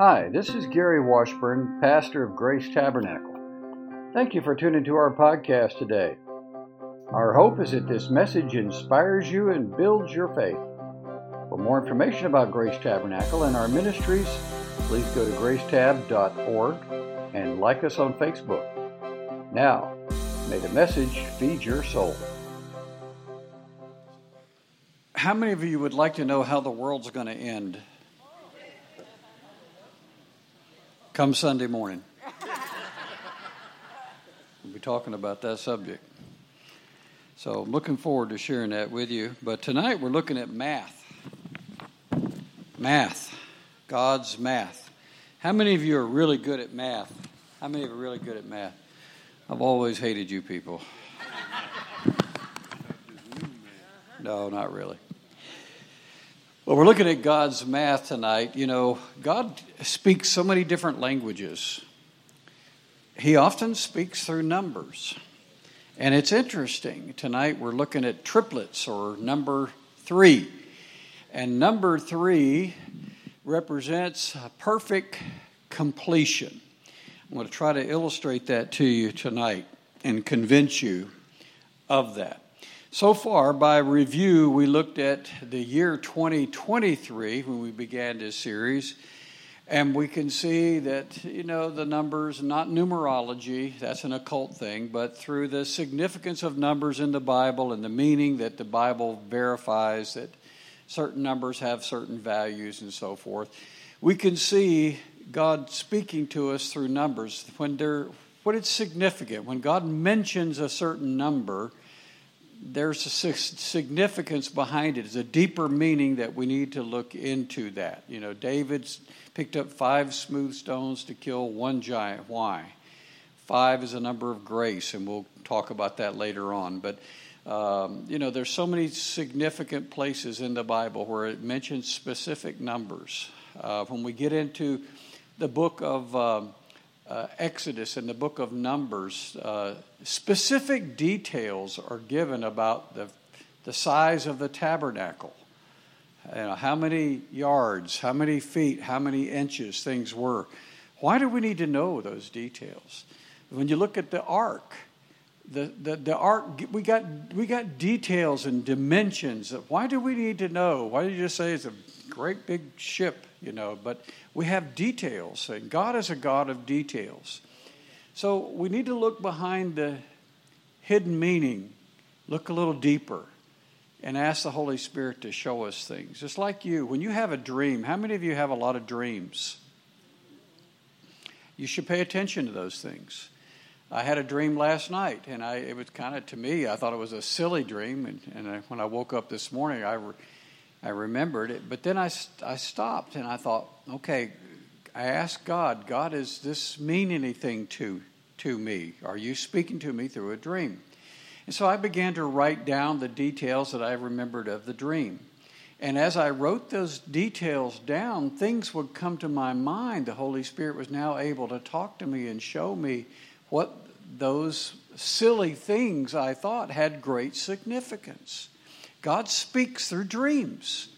Hi, 0.00 0.28
this 0.32 0.50
is 0.50 0.64
Gary 0.66 1.00
Washburn, 1.00 1.80
pastor 1.80 2.22
of 2.22 2.36
Grace 2.36 2.72
Tabernacle. 2.72 3.34
Thank 4.14 4.32
you 4.32 4.40
for 4.40 4.54
tuning 4.54 4.84
to 4.84 4.94
our 4.94 5.12
podcast 5.12 5.76
today. 5.76 6.16
Our 7.12 7.34
hope 7.34 7.58
is 7.58 7.72
that 7.72 7.88
this 7.88 8.08
message 8.08 8.54
inspires 8.54 9.28
you 9.28 9.50
and 9.50 9.76
builds 9.76 10.12
your 10.12 10.28
faith. 10.36 10.54
For 11.48 11.58
more 11.58 11.82
information 11.82 12.26
about 12.26 12.52
Grace 12.52 12.78
Tabernacle 12.80 13.42
and 13.42 13.56
our 13.56 13.66
ministries, 13.66 14.28
please 14.82 15.04
go 15.16 15.28
to 15.28 15.32
gracetab.org 15.32 16.76
and 17.34 17.58
like 17.58 17.82
us 17.82 17.98
on 17.98 18.14
Facebook. 18.14 18.70
Now, 19.52 19.96
may 20.48 20.58
the 20.58 20.68
message 20.68 21.24
feed 21.40 21.64
your 21.64 21.82
soul. 21.82 22.14
How 25.16 25.34
many 25.34 25.50
of 25.50 25.64
you 25.64 25.80
would 25.80 25.92
like 25.92 26.14
to 26.14 26.24
know 26.24 26.44
how 26.44 26.60
the 26.60 26.70
world's 26.70 27.10
going 27.10 27.26
to 27.26 27.32
end? 27.32 27.82
Come 31.18 31.34
Sunday 31.34 31.66
morning. 31.66 32.04
We'll 34.62 34.72
be 34.72 34.78
talking 34.78 35.14
about 35.14 35.40
that 35.42 35.58
subject. 35.58 36.00
So 37.34 37.62
I'm 37.62 37.72
looking 37.72 37.96
forward 37.96 38.28
to 38.28 38.38
sharing 38.38 38.70
that 38.70 38.92
with 38.92 39.10
you. 39.10 39.34
But 39.42 39.60
tonight 39.60 39.98
we're 39.98 40.10
looking 40.10 40.38
at 40.38 40.48
math. 40.48 41.04
Math. 42.78 43.36
God's 43.88 44.38
math. 44.38 44.90
How 45.40 45.50
many 45.50 45.74
of 45.74 45.82
you 45.82 45.98
are 45.98 46.06
really 46.06 46.38
good 46.38 46.60
at 46.60 46.72
math? 46.72 47.12
How 47.60 47.66
many 47.66 47.82
of 47.82 47.90
you 47.90 47.96
are 47.96 47.98
really 47.98 48.20
good 48.20 48.36
at 48.36 48.44
math? 48.44 48.74
I've 49.50 49.60
always 49.60 49.98
hated 49.98 50.30
you 50.30 50.40
people. 50.40 50.80
No, 54.20 54.48
not 54.48 54.72
really. 54.72 54.98
Well, 56.68 56.76
we're 56.76 56.84
looking 56.84 57.08
at 57.08 57.22
God's 57.22 57.64
math 57.64 58.08
tonight. 58.08 58.54
You 58.54 58.66
know, 58.66 58.98
God 59.22 59.58
speaks 59.80 60.28
so 60.28 60.44
many 60.44 60.64
different 60.64 61.00
languages. 61.00 61.80
He 63.18 63.36
often 63.36 63.74
speaks 63.74 64.26
through 64.26 64.42
numbers. 64.42 65.18
And 65.96 66.14
it's 66.14 66.30
interesting. 66.30 67.14
Tonight 67.16 67.58
we're 67.58 67.72
looking 67.72 68.04
at 68.04 68.22
triplets 68.22 68.86
or 68.86 69.16
number 69.16 69.70
three. 70.00 70.52
And 71.32 71.58
number 71.58 71.98
three 71.98 72.74
represents 73.46 74.36
perfect 74.58 75.18
completion. 75.70 76.60
I'm 77.30 77.34
going 77.34 77.46
to 77.46 77.50
try 77.50 77.72
to 77.72 77.88
illustrate 77.88 78.48
that 78.48 78.72
to 78.72 78.84
you 78.84 79.10
tonight 79.12 79.64
and 80.04 80.22
convince 80.26 80.82
you 80.82 81.08
of 81.88 82.16
that. 82.16 82.42
So 82.90 83.12
far, 83.12 83.52
by 83.52 83.78
review, 83.78 84.48
we 84.48 84.64
looked 84.64 84.98
at 84.98 85.30
the 85.42 85.58
year 85.58 85.98
2023 85.98 87.42
when 87.42 87.60
we 87.60 87.70
began 87.70 88.16
this 88.16 88.34
series, 88.34 88.94
and 89.66 89.94
we 89.94 90.08
can 90.08 90.30
see 90.30 90.78
that, 90.78 91.22
you 91.22 91.44
know, 91.44 91.68
the 91.68 91.84
numbers, 91.84 92.42
not 92.42 92.68
numerology, 92.68 93.78
that's 93.78 94.04
an 94.04 94.14
occult 94.14 94.56
thing, 94.56 94.88
but 94.88 95.18
through 95.18 95.48
the 95.48 95.66
significance 95.66 96.42
of 96.42 96.56
numbers 96.56 96.98
in 96.98 97.12
the 97.12 97.20
Bible 97.20 97.74
and 97.74 97.84
the 97.84 97.90
meaning 97.90 98.38
that 98.38 98.56
the 98.56 98.64
Bible 98.64 99.22
verifies 99.28 100.14
that 100.14 100.32
certain 100.86 101.22
numbers 101.22 101.58
have 101.58 101.84
certain 101.84 102.18
values 102.18 102.80
and 102.80 102.90
so 102.90 103.16
forth, 103.16 103.50
we 104.00 104.14
can 104.14 104.34
see 104.34 104.98
God 105.30 105.68
speaking 105.68 106.26
to 106.28 106.52
us 106.52 106.72
through 106.72 106.88
numbers. 106.88 107.44
When 107.58 107.76
they're, 107.76 108.06
what 108.44 108.54
it's 108.54 108.70
significant, 108.70 109.44
when 109.44 109.60
God 109.60 109.84
mentions 109.84 110.58
a 110.58 110.70
certain 110.70 111.18
number, 111.18 111.70
there's 112.72 113.06
a 113.06 113.10
significance 113.10 114.48
behind 114.48 114.98
it. 114.98 115.06
It's 115.06 115.14
a 115.14 115.24
deeper 115.24 115.68
meaning 115.68 116.16
that 116.16 116.34
we 116.34 116.46
need 116.46 116.72
to 116.72 116.82
look 116.82 117.14
into 117.14 117.70
that. 117.70 118.04
You 118.08 118.20
know, 118.20 118.34
David's 118.34 119.00
picked 119.34 119.56
up 119.56 119.70
five 119.70 120.14
smooth 120.14 120.54
stones 120.54 121.04
to 121.04 121.14
kill 121.14 121.48
one 121.50 121.80
giant. 121.80 122.28
Why? 122.28 122.64
Five 123.46 123.82
is 123.82 123.94
a 123.94 124.00
number 124.00 124.30
of 124.30 124.44
grace, 124.44 124.94
and 124.94 125.06
we'll 125.06 125.26
talk 125.44 125.70
about 125.70 125.96
that 125.98 126.16
later 126.16 126.52
on. 126.52 126.80
But, 126.80 126.98
um, 127.46 128.04
you 128.08 128.18
know, 128.18 128.30
there's 128.30 128.50
so 128.50 128.66
many 128.66 128.88
significant 128.88 129.90
places 129.90 130.40
in 130.40 130.54
the 130.54 130.64
Bible 130.64 131.06
where 131.06 131.26
it 131.26 131.42
mentions 131.42 131.92
specific 131.92 132.60
numbers. 132.60 133.30
Uh, 133.58 133.84
when 133.86 134.02
we 134.02 134.12
get 134.12 134.32
into 134.32 134.82
the 135.38 135.48
book 135.48 135.80
of 135.82 136.14
um, 136.14 136.54
uh, 137.08 137.26
Exodus 137.38 137.96
and 137.96 138.08
the 138.08 138.14
book 138.14 138.38
of 138.38 138.52
Numbers, 138.52 139.36
uh, 139.36 139.74
specific 140.04 140.96
details 140.96 141.78
are 141.78 141.98
given 141.98 142.44
about 142.44 142.94
the, 142.94 143.08
the 143.64 143.72
size 143.72 144.26
of 144.26 144.38
the 144.38 144.48
tabernacle. 144.48 145.34
You 146.34 146.42
know, 146.42 146.54
how 146.54 146.74
many 146.74 147.22
yards, 147.32 148.00
how 148.00 148.12
many 148.12 148.40
feet, 148.40 148.82
how 148.82 148.98
many 148.98 149.30
inches 149.30 149.82
things 149.82 150.14
were. 150.14 150.46
Why 151.00 151.18
do 151.18 151.28
we 151.28 151.40
need 151.40 151.58
to 151.58 151.66
know 151.66 152.00
those 152.00 152.28
details? 152.28 153.04
When 153.50 153.68
you 153.68 153.76
look 153.76 153.96
at 153.96 154.10
the 154.10 154.22
ark, 154.24 154.74
the, 155.50 155.72
the, 155.80 155.96
the 155.96 156.16
ark, 156.16 156.44
we 156.70 156.82
got, 156.82 157.04
we 157.34 157.46
got 157.46 157.78
details 157.78 158.44
and 158.44 158.64
dimensions. 158.64 159.54
Why 159.68 159.86
do 159.86 159.98
we 159.98 160.14
need 160.14 160.38
to 160.40 160.48
know? 160.48 160.84
Why 160.84 161.04
do 161.04 161.10
you 161.10 161.16
just 161.16 161.36
say 161.36 161.52
it's 161.52 161.64
a 161.64 161.72
great 162.10 162.46
big 162.46 162.60
ship, 162.76 163.26
you 163.40 163.52
know? 163.52 163.78
But 163.82 164.04
we 164.38 164.46
have 164.46 164.76
details, 164.76 165.50
and 165.50 165.68
God 165.68 165.96
is 165.96 166.10
a 166.10 166.14
God 166.14 166.48
of 166.48 166.64
details. 166.64 167.40
So 168.14 168.50
we 168.50 168.68
need 168.68 168.86
to 168.86 168.96
look 168.96 169.20
behind 169.20 169.74
the 169.74 169.96
hidden 170.80 171.18
meaning, 171.18 171.72
look 172.28 172.48
a 172.48 172.52
little 172.52 172.72
deeper, 172.72 173.22
and 174.00 174.16
ask 174.16 174.44
the 174.44 174.52
Holy 174.52 174.76
Spirit 174.76 175.22
to 175.22 175.32
show 175.32 175.64
us 175.64 175.88
things. 175.88 176.20
Just 176.20 176.38
like 176.38 176.64
you, 176.64 176.86
when 176.86 177.00
you 177.00 177.10
have 177.10 177.32
a 177.32 177.36
dream, 177.36 177.82
how 177.82 177.96
many 177.96 178.14
of 178.14 178.22
you 178.22 178.36
have 178.36 178.50
a 178.50 178.54
lot 178.54 178.76
of 178.76 178.86
dreams? 178.86 179.56
You 181.56 181.66
should 181.66 181.88
pay 181.88 182.00
attention 182.00 182.46
to 182.46 182.52
those 182.52 182.80
things. 182.80 183.30
I 183.90 184.04
had 184.04 184.18
a 184.18 184.22
dream 184.22 184.56
last 184.56 184.88
night, 184.88 185.24
and 185.26 185.42
I, 185.42 185.56
it 185.56 185.74
was 185.74 185.90
kind 185.90 186.14
of, 186.14 186.24
to 186.26 186.36
me, 186.36 186.68
I 186.68 186.76
thought 186.76 186.92
it 186.92 186.96
was 186.96 187.12
a 187.12 187.22
silly 187.22 187.64
dream. 187.64 188.06
And, 188.06 188.20
and 188.36 188.48
I, 188.48 188.58
when 188.68 188.78
I 188.78 188.84
woke 188.84 189.12
up 189.12 189.30
this 189.30 189.50
morning, 189.50 189.82
I, 189.82 189.94
re, 189.94 190.14
I 190.82 190.90
remembered 190.90 191.50
it. 191.50 191.68
But 191.68 191.82
then 191.82 191.98
I, 191.98 192.10
I 192.44 192.56
stopped 192.56 193.16
and 193.16 193.26
I 193.26 193.36
thought, 193.36 193.68
okay, 193.94 194.32
I 194.94 195.04
asked 195.04 195.44
God, 195.44 195.86
God, 195.86 196.12
does 196.12 196.40
this 196.40 196.78
mean 196.78 197.10
anything 197.10 197.66
to, 197.68 198.02
to 198.38 198.58
me? 198.58 198.94
Are 199.04 199.16
you 199.16 199.34
speaking 199.34 199.78
to 199.80 199.92
me 199.92 200.08
through 200.08 200.32
a 200.32 200.36
dream? 200.36 200.82
And 201.46 201.54
so 201.54 201.66
I 201.66 201.76
began 201.76 202.14
to 202.14 202.24
write 202.24 202.64
down 202.64 203.00
the 203.00 203.08
details 203.08 203.72
that 203.72 203.82
I 203.82 203.92
remembered 203.92 204.48
of 204.48 204.66
the 204.66 204.74
dream. 204.74 205.20
And 205.80 205.96
as 205.96 206.16
I 206.16 206.30
wrote 206.30 206.70
those 206.70 206.98
details 206.98 207.78
down, 207.78 208.30
things 208.30 208.74
would 208.74 208.94
come 208.94 209.16
to 209.18 209.28
my 209.28 209.52
mind. 209.52 210.06
The 210.06 210.14
Holy 210.14 210.42
Spirit 210.42 210.76
was 210.76 210.90
now 210.90 211.18
able 211.18 211.48
to 211.48 211.60
talk 211.60 211.98
to 211.98 212.06
me 212.06 212.26
and 212.26 212.42
show 212.42 212.74
me 212.74 213.06
what 213.48 213.86
those 214.18 214.74
silly 214.96 215.54
things 215.54 216.14
I 216.14 216.34
thought 216.34 216.70
had 216.70 217.00
great 217.00 217.36
significance. 217.36 218.48
God 219.02 219.28
speaks 219.28 219.88
through 219.88 220.04
dreams. 220.04 220.88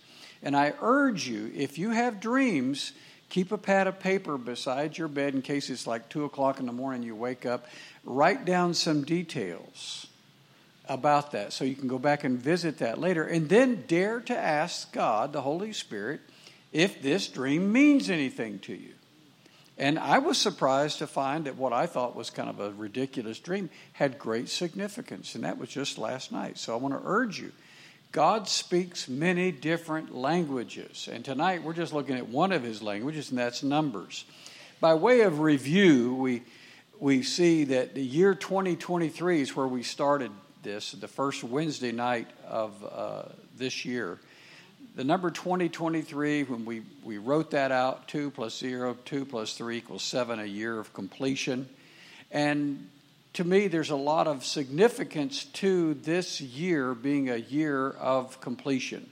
And 0.43 0.56
I 0.56 0.72
urge 0.81 1.28
you, 1.28 1.53
if 1.55 1.78
you 1.78 1.91
have 1.91 2.21
dreams, 2.21 2.93
keep 3.28 3.53
a 3.53 3.59
pad 3.59 3.87
of 3.87 4.00
paper 4.00 4.38
beside 4.38 4.97
your 4.97 5.09
bed 5.09 5.34
in 5.34 5.43
case 5.43 5.69
it's 5.69 5.87
like 5.87 6.09
2 6.09 6.25
o'clock 6.25 6.61
in 6.61 6.66
the 6.66 6.72
morning, 6.72 7.03
you 7.03 7.15
wake 7.15 7.44
up. 7.44 7.66
Write 8.05 8.44
down 8.44 8.72
some 8.75 9.05
details 9.05 10.06
about 10.88 11.33
that 11.33 11.53
so 11.53 11.65
you 11.65 11.77
can 11.77 11.88
go 11.88 11.99
back 11.99 12.25
and 12.25 12.38
visit 12.38 12.78
that 12.78 12.99
later. 12.99 13.22
And 13.22 13.49
then 13.49 13.84
dare 13.87 14.21
to 14.21 14.37
ask 14.37 14.93
God, 14.93 15.32
the 15.32 15.43
Holy 15.43 15.72
Spirit, 15.72 16.21
if 16.72 17.03
this 17.03 17.28
dream 17.28 17.71
means 17.71 18.09
anything 18.09 18.59
to 18.61 18.75
you. 18.75 18.94
And 19.77 19.99
I 19.99 20.19
was 20.19 20.37
surprised 20.37 20.99
to 20.99 21.06
find 21.06 21.47
that 21.47 21.56
what 21.56 21.72
I 21.72 21.87
thought 21.87 22.15
was 22.15 22.28
kind 22.28 22.50
of 22.50 22.61
a 22.61 22.71
ridiculous 22.71 23.38
dream 23.38 23.71
had 23.94 24.19
great 24.19 24.49
significance. 24.49 25.34
And 25.34 25.44
that 25.44 25.59
was 25.59 25.69
just 25.69 25.97
last 25.97 26.32
night. 26.32 26.59
So 26.59 26.75
I 26.75 26.77
want 26.77 26.94
to 26.94 27.00
urge 27.05 27.41
you 27.41 27.53
God 28.12 28.48
speaks 28.48 29.09
many 29.09 29.53
different 29.53 30.12
languages. 30.12 31.09
And 31.10 31.25
tonight 31.25 31.62
we're 31.62 31.75
just 31.75 31.93
looking 31.93 32.16
at 32.16 32.29
one 32.29 32.50
of 32.50 32.64
his 32.64 32.82
languages, 32.82 33.31
and 33.31 33.38
that's 33.38 33.62
Numbers. 33.62 34.25
By 34.81 34.94
way 34.94 35.20
of 35.20 35.38
review, 35.38 36.14
we, 36.17 36.43
we 36.99 37.23
see 37.23 37.64
that 37.64 37.94
the 37.94 38.02
year 38.02 38.34
2023 38.34 39.43
is 39.43 39.55
where 39.55 39.69
we 39.69 39.84
started 39.84 40.32
this, 40.64 40.90
the 40.93 41.06
first 41.06 41.44
Wednesday 41.44 41.93
night 41.93 42.26
of 42.49 42.84
uh, 42.93 43.23
this 43.56 43.84
year. 43.84 44.19
The 44.96 45.05
number 45.05 45.31
2023, 45.31 46.43
when 46.44 46.64
we, 46.64 46.82
we 47.05 47.19
wrote 47.19 47.52
that 47.52 47.70
out, 47.70 48.08
2 48.08 48.32
plus 48.32 48.58
0, 48.58 48.96
2 49.05 49.25
plus 49.25 49.55
3 49.55 49.76
equals 49.76 50.02
7, 50.02 50.40
a 50.40 50.44
year 50.44 50.81
of 50.81 50.93
completion. 50.93 51.69
And 52.32 52.88
to 53.35 53.44
me, 53.44 53.69
there's 53.69 53.91
a 53.91 53.97
lot 53.97 54.27
of 54.27 54.44
significance 54.44 55.44
to 55.44 55.94
this 55.94 56.41
year 56.41 56.94
being 56.94 57.31
a 57.31 57.37
year 57.37 57.91
of 57.91 58.41
completion. 58.41 59.09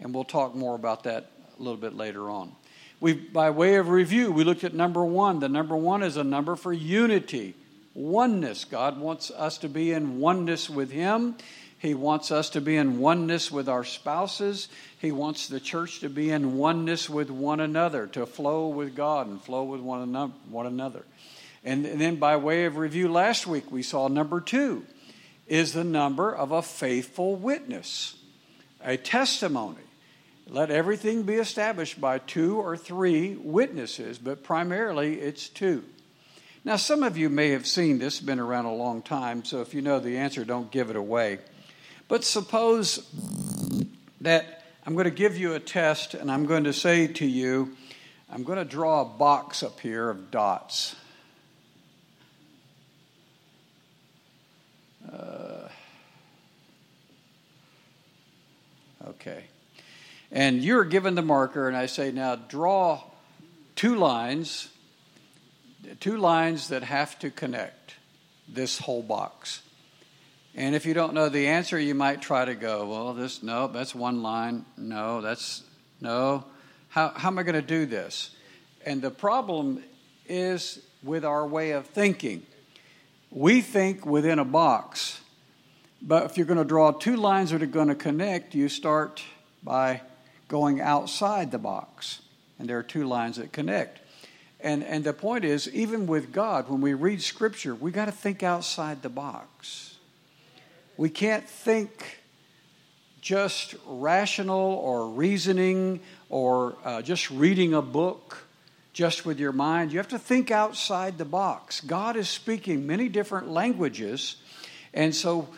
And 0.00 0.14
we'll 0.14 0.24
talk 0.24 0.54
more 0.54 0.74
about 0.74 1.04
that 1.04 1.30
a 1.58 1.62
little 1.62 1.78
bit 1.78 1.94
later 1.94 2.30
on. 2.30 2.52
We, 3.00 3.12
by 3.12 3.50
way 3.50 3.76
of 3.76 3.88
review, 3.88 4.32
we 4.32 4.44
looked 4.44 4.64
at 4.64 4.72
number 4.72 5.04
one. 5.04 5.40
The 5.40 5.48
number 5.48 5.76
one 5.76 6.02
is 6.02 6.16
a 6.16 6.24
number 6.24 6.56
for 6.56 6.72
unity, 6.72 7.54
oneness. 7.94 8.64
God 8.64 8.98
wants 8.98 9.30
us 9.30 9.58
to 9.58 9.68
be 9.68 9.92
in 9.92 10.18
oneness 10.18 10.70
with 10.70 10.90
Him. 10.90 11.36
He 11.78 11.92
wants 11.92 12.30
us 12.30 12.50
to 12.50 12.60
be 12.60 12.76
in 12.76 12.98
oneness 12.98 13.50
with 13.50 13.68
our 13.68 13.84
spouses. 13.84 14.68
He 14.98 15.12
wants 15.12 15.48
the 15.48 15.60
church 15.60 16.00
to 16.00 16.08
be 16.08 16.30
in 16.30 16.56
oneness 16.56 17.10
with 17.10 17.30
one 17.30 17.60
another, 17.60 18.06
to 18.08 18.24
flow 18.24 18.68
with 18.68 18.96
God 18.96 19.26
and 19.26 19.42
flow 19.42 19.64
with 19.64 19.80
one 19.80 20.66
another. 20.66 21.04
And 21.66 21.84
then, 21.84 22.14
by 22.14 22.36
way 22.36 22.64
of 22.66 22.76
review, 22.76 23.10
last 23.10 23.44
week 23.44 23.72
we 23.72 23.82
saw 23.82 24.06
number 24.06 24.40
two 24.40 24.86
is 25.48 25.72
the 25.72 25.82
number 25.82 26.32
of 26.32 26.52
a 26.52 26.62
faithful 26.62 27.34
witness, 27.34 28.14
a 28.80 28.96
testimony. 28.96 29.82
Let 30.48 30.70
everything 30.70 31.24
be 31.24 31.34
established 31.34 32.00
by 32.00 32.18
two 32.18 32.56
or 32.60 32.76
three 32.76 33.34
witnesses, 33.34 34.16
but 34.16 34.44
primarily 34.44 35.18
it's 35.18 35.48
two. 35.48 35.82
Now, 36.64 36.76
some 36.76 37.02
of 37.02 37.16
you 37.16 37.28
may 37.28 37.50
have 37.50 37.66
seen 37.66 37.98
this, 37.98 38.20
been 38.20 38.38
around 38.38 38.66
a 38.66 38.74
long 38.74 39.02
time, 39.02 39.44
so 39.44 39.60
if 39.60 39.74
you 39.74 39.82
know 39.82 39.98
the 39.98 40.18
answer, 40.18 40.44
don't 40.44 40.70
give 40.70 40.88
it 40.88 40.96
away. 40.96 41.38
But 42.06 42.22
suppose 42.22 43.12
that 44.20 44.62
I'm 44.86 44.94
going 44.94 45.04
to 45.06 45.10
give 45.10 45.36
you 45.36 45.54
a 45.54 45.60
test 45.60 46.14
and 46.14 46.30
I'm 46.30 46.46
going 46.46 46.64
to 46.64 46.72
say 46.72 47.08
to 47.08 47.26
you, 47.26 47.76
I'm 48.30 48.44
going 48.44 48.58
to 48.58 48.64
draw 48.64 49.02
a 49.02 49.04
box 49.04 49.64
up 49.64 49.80
here 49.80 50.08
of 50.08 50.30
dots. 50.30 50.94
Okay. 59.26 59.44
And 60.30 60.62
you're 60.62 60.84
given 60.84 61.14
the 61.14 61.22
marker, 61.22 61.68
and 61.68 61.76
I 61.76 61.86
say, 61.86 62.10
now 62.10 62.36
draw 62.36 63.02
two 63.74 63.96
lines, 63.96 64.68
two 66.00 66.16
lines 66.16 66.68
that 66.68 66.82
have 66.82 67.18
to 67.20 67.30
connect 67.30 67.94
this 68.48 68.78
whole 68.78 69.02
box. 69.02 69.62
And 70.54 70.74
if 70.74 70.86
you 70.86 70.94
don't 70.94 71.14
know 71.14 71.28
the 71.28 71.48
answer, 71.48 71.78
you 71.78 71.94
might 71.94 72.22
try 72.22 72.44
to 72.44 72.54
go, 72.54 72.86
well, 72.86 73.14
this, 73.14 73.42
no, 73.42 73.68
that's 73.68 73.94
one 73.94 74.22
line. 74.22 74.64
No, 74.76 75.20
that's, 75.20 75.62
no. 76.00 76.44
How, 76.88 77.12
how 77.14 77.28
am 77.28 77.38
I 77.38 77.42
going 77.42 77.54
to 77.54 77.62
do 77.62 77.86
this? 77.86 78.34
And 78.84 79.02
the 79.02 79.10
problem 79.10 79.82
is 80.26 80.80
with 81.02 81.24
our 81.24 81.46
way 81.46 81.72
of 81.72 81.86
thinking. 81.86 82.46
We 83.30 83.60
think 83.60 84.06
within 84.06 84.38
a 84.38 84.44
box, 84.44 85.20
but 86.02 86.24
if 86.24 86.36
you're 86.36 86.46
going 86.46 86.58
to 86.58 86.64
draw 86.64 86.92
two 86.92 87.16
lines 87.16 87.50
that 87.50 87.62
are 87.62 87.66
going 87.66 87.88
to 87.88 87.94
connect, 87.94 88.54
you 88.54 88.68
start 88.68 89.22
by 89.62 90.02
going 90.48 90.80
outside 90.80 91.50
the 91.50 91.58
box. 91.58 92.20
And 92.58 92.68
there 92.68 92.78
are 92.78 92.82
two 92.82 93.06
lines 93.06 93.36
that 93.36 93.52
connect. 93.52 94.00
And, 94.60 94.82
and 94.84 95.04
the 95.04 95.12
point 95.12 95.44
is, 95.44 95.68
even 95.74 96.06
with 96.06 96.32
God, 96.32 96.68
when 96.68 96.80
we 96.80 96.94
read 96.94 97.22
Scripture, 97.22 97.74
we 97.74 97.90
got 97.90 98.06
to 98.06 98.12
think 98.12 98.42
outside 98.42 99.02
the 99.02 99.08
box. 99.08 99.96
We 100.96 101.10
can't 101.10 101.46
think 101.46 102.20
just 103.20 103.74
rational 103.86 104.74
or 104.74 105.08
reasoning 105.08 106.00
or 106.28 106.76
uh, 106.84 107.02
just 107.02 107.30
reading 107.30 107.74
a 107.74 107.82
book 107.82 108.46
just 108.92 109.26
with 109.26 109.38
your 109.38 109.52
mind. 109.52 109.92
You 109.92 109.98
have 109.98 110.08
to 110.08 110.18
think 110.18 110.50
outside 110.50 111.18
the 111.18 111.26
box. 111.26 111.80
God 111.80 112.16
is 112.16 112.30
speaking 112.30 112.86
many 112.86 113.10
different 113.10 113.48
languages. 113.48 114.36
And 114.94 115.14
so 115.14 115.48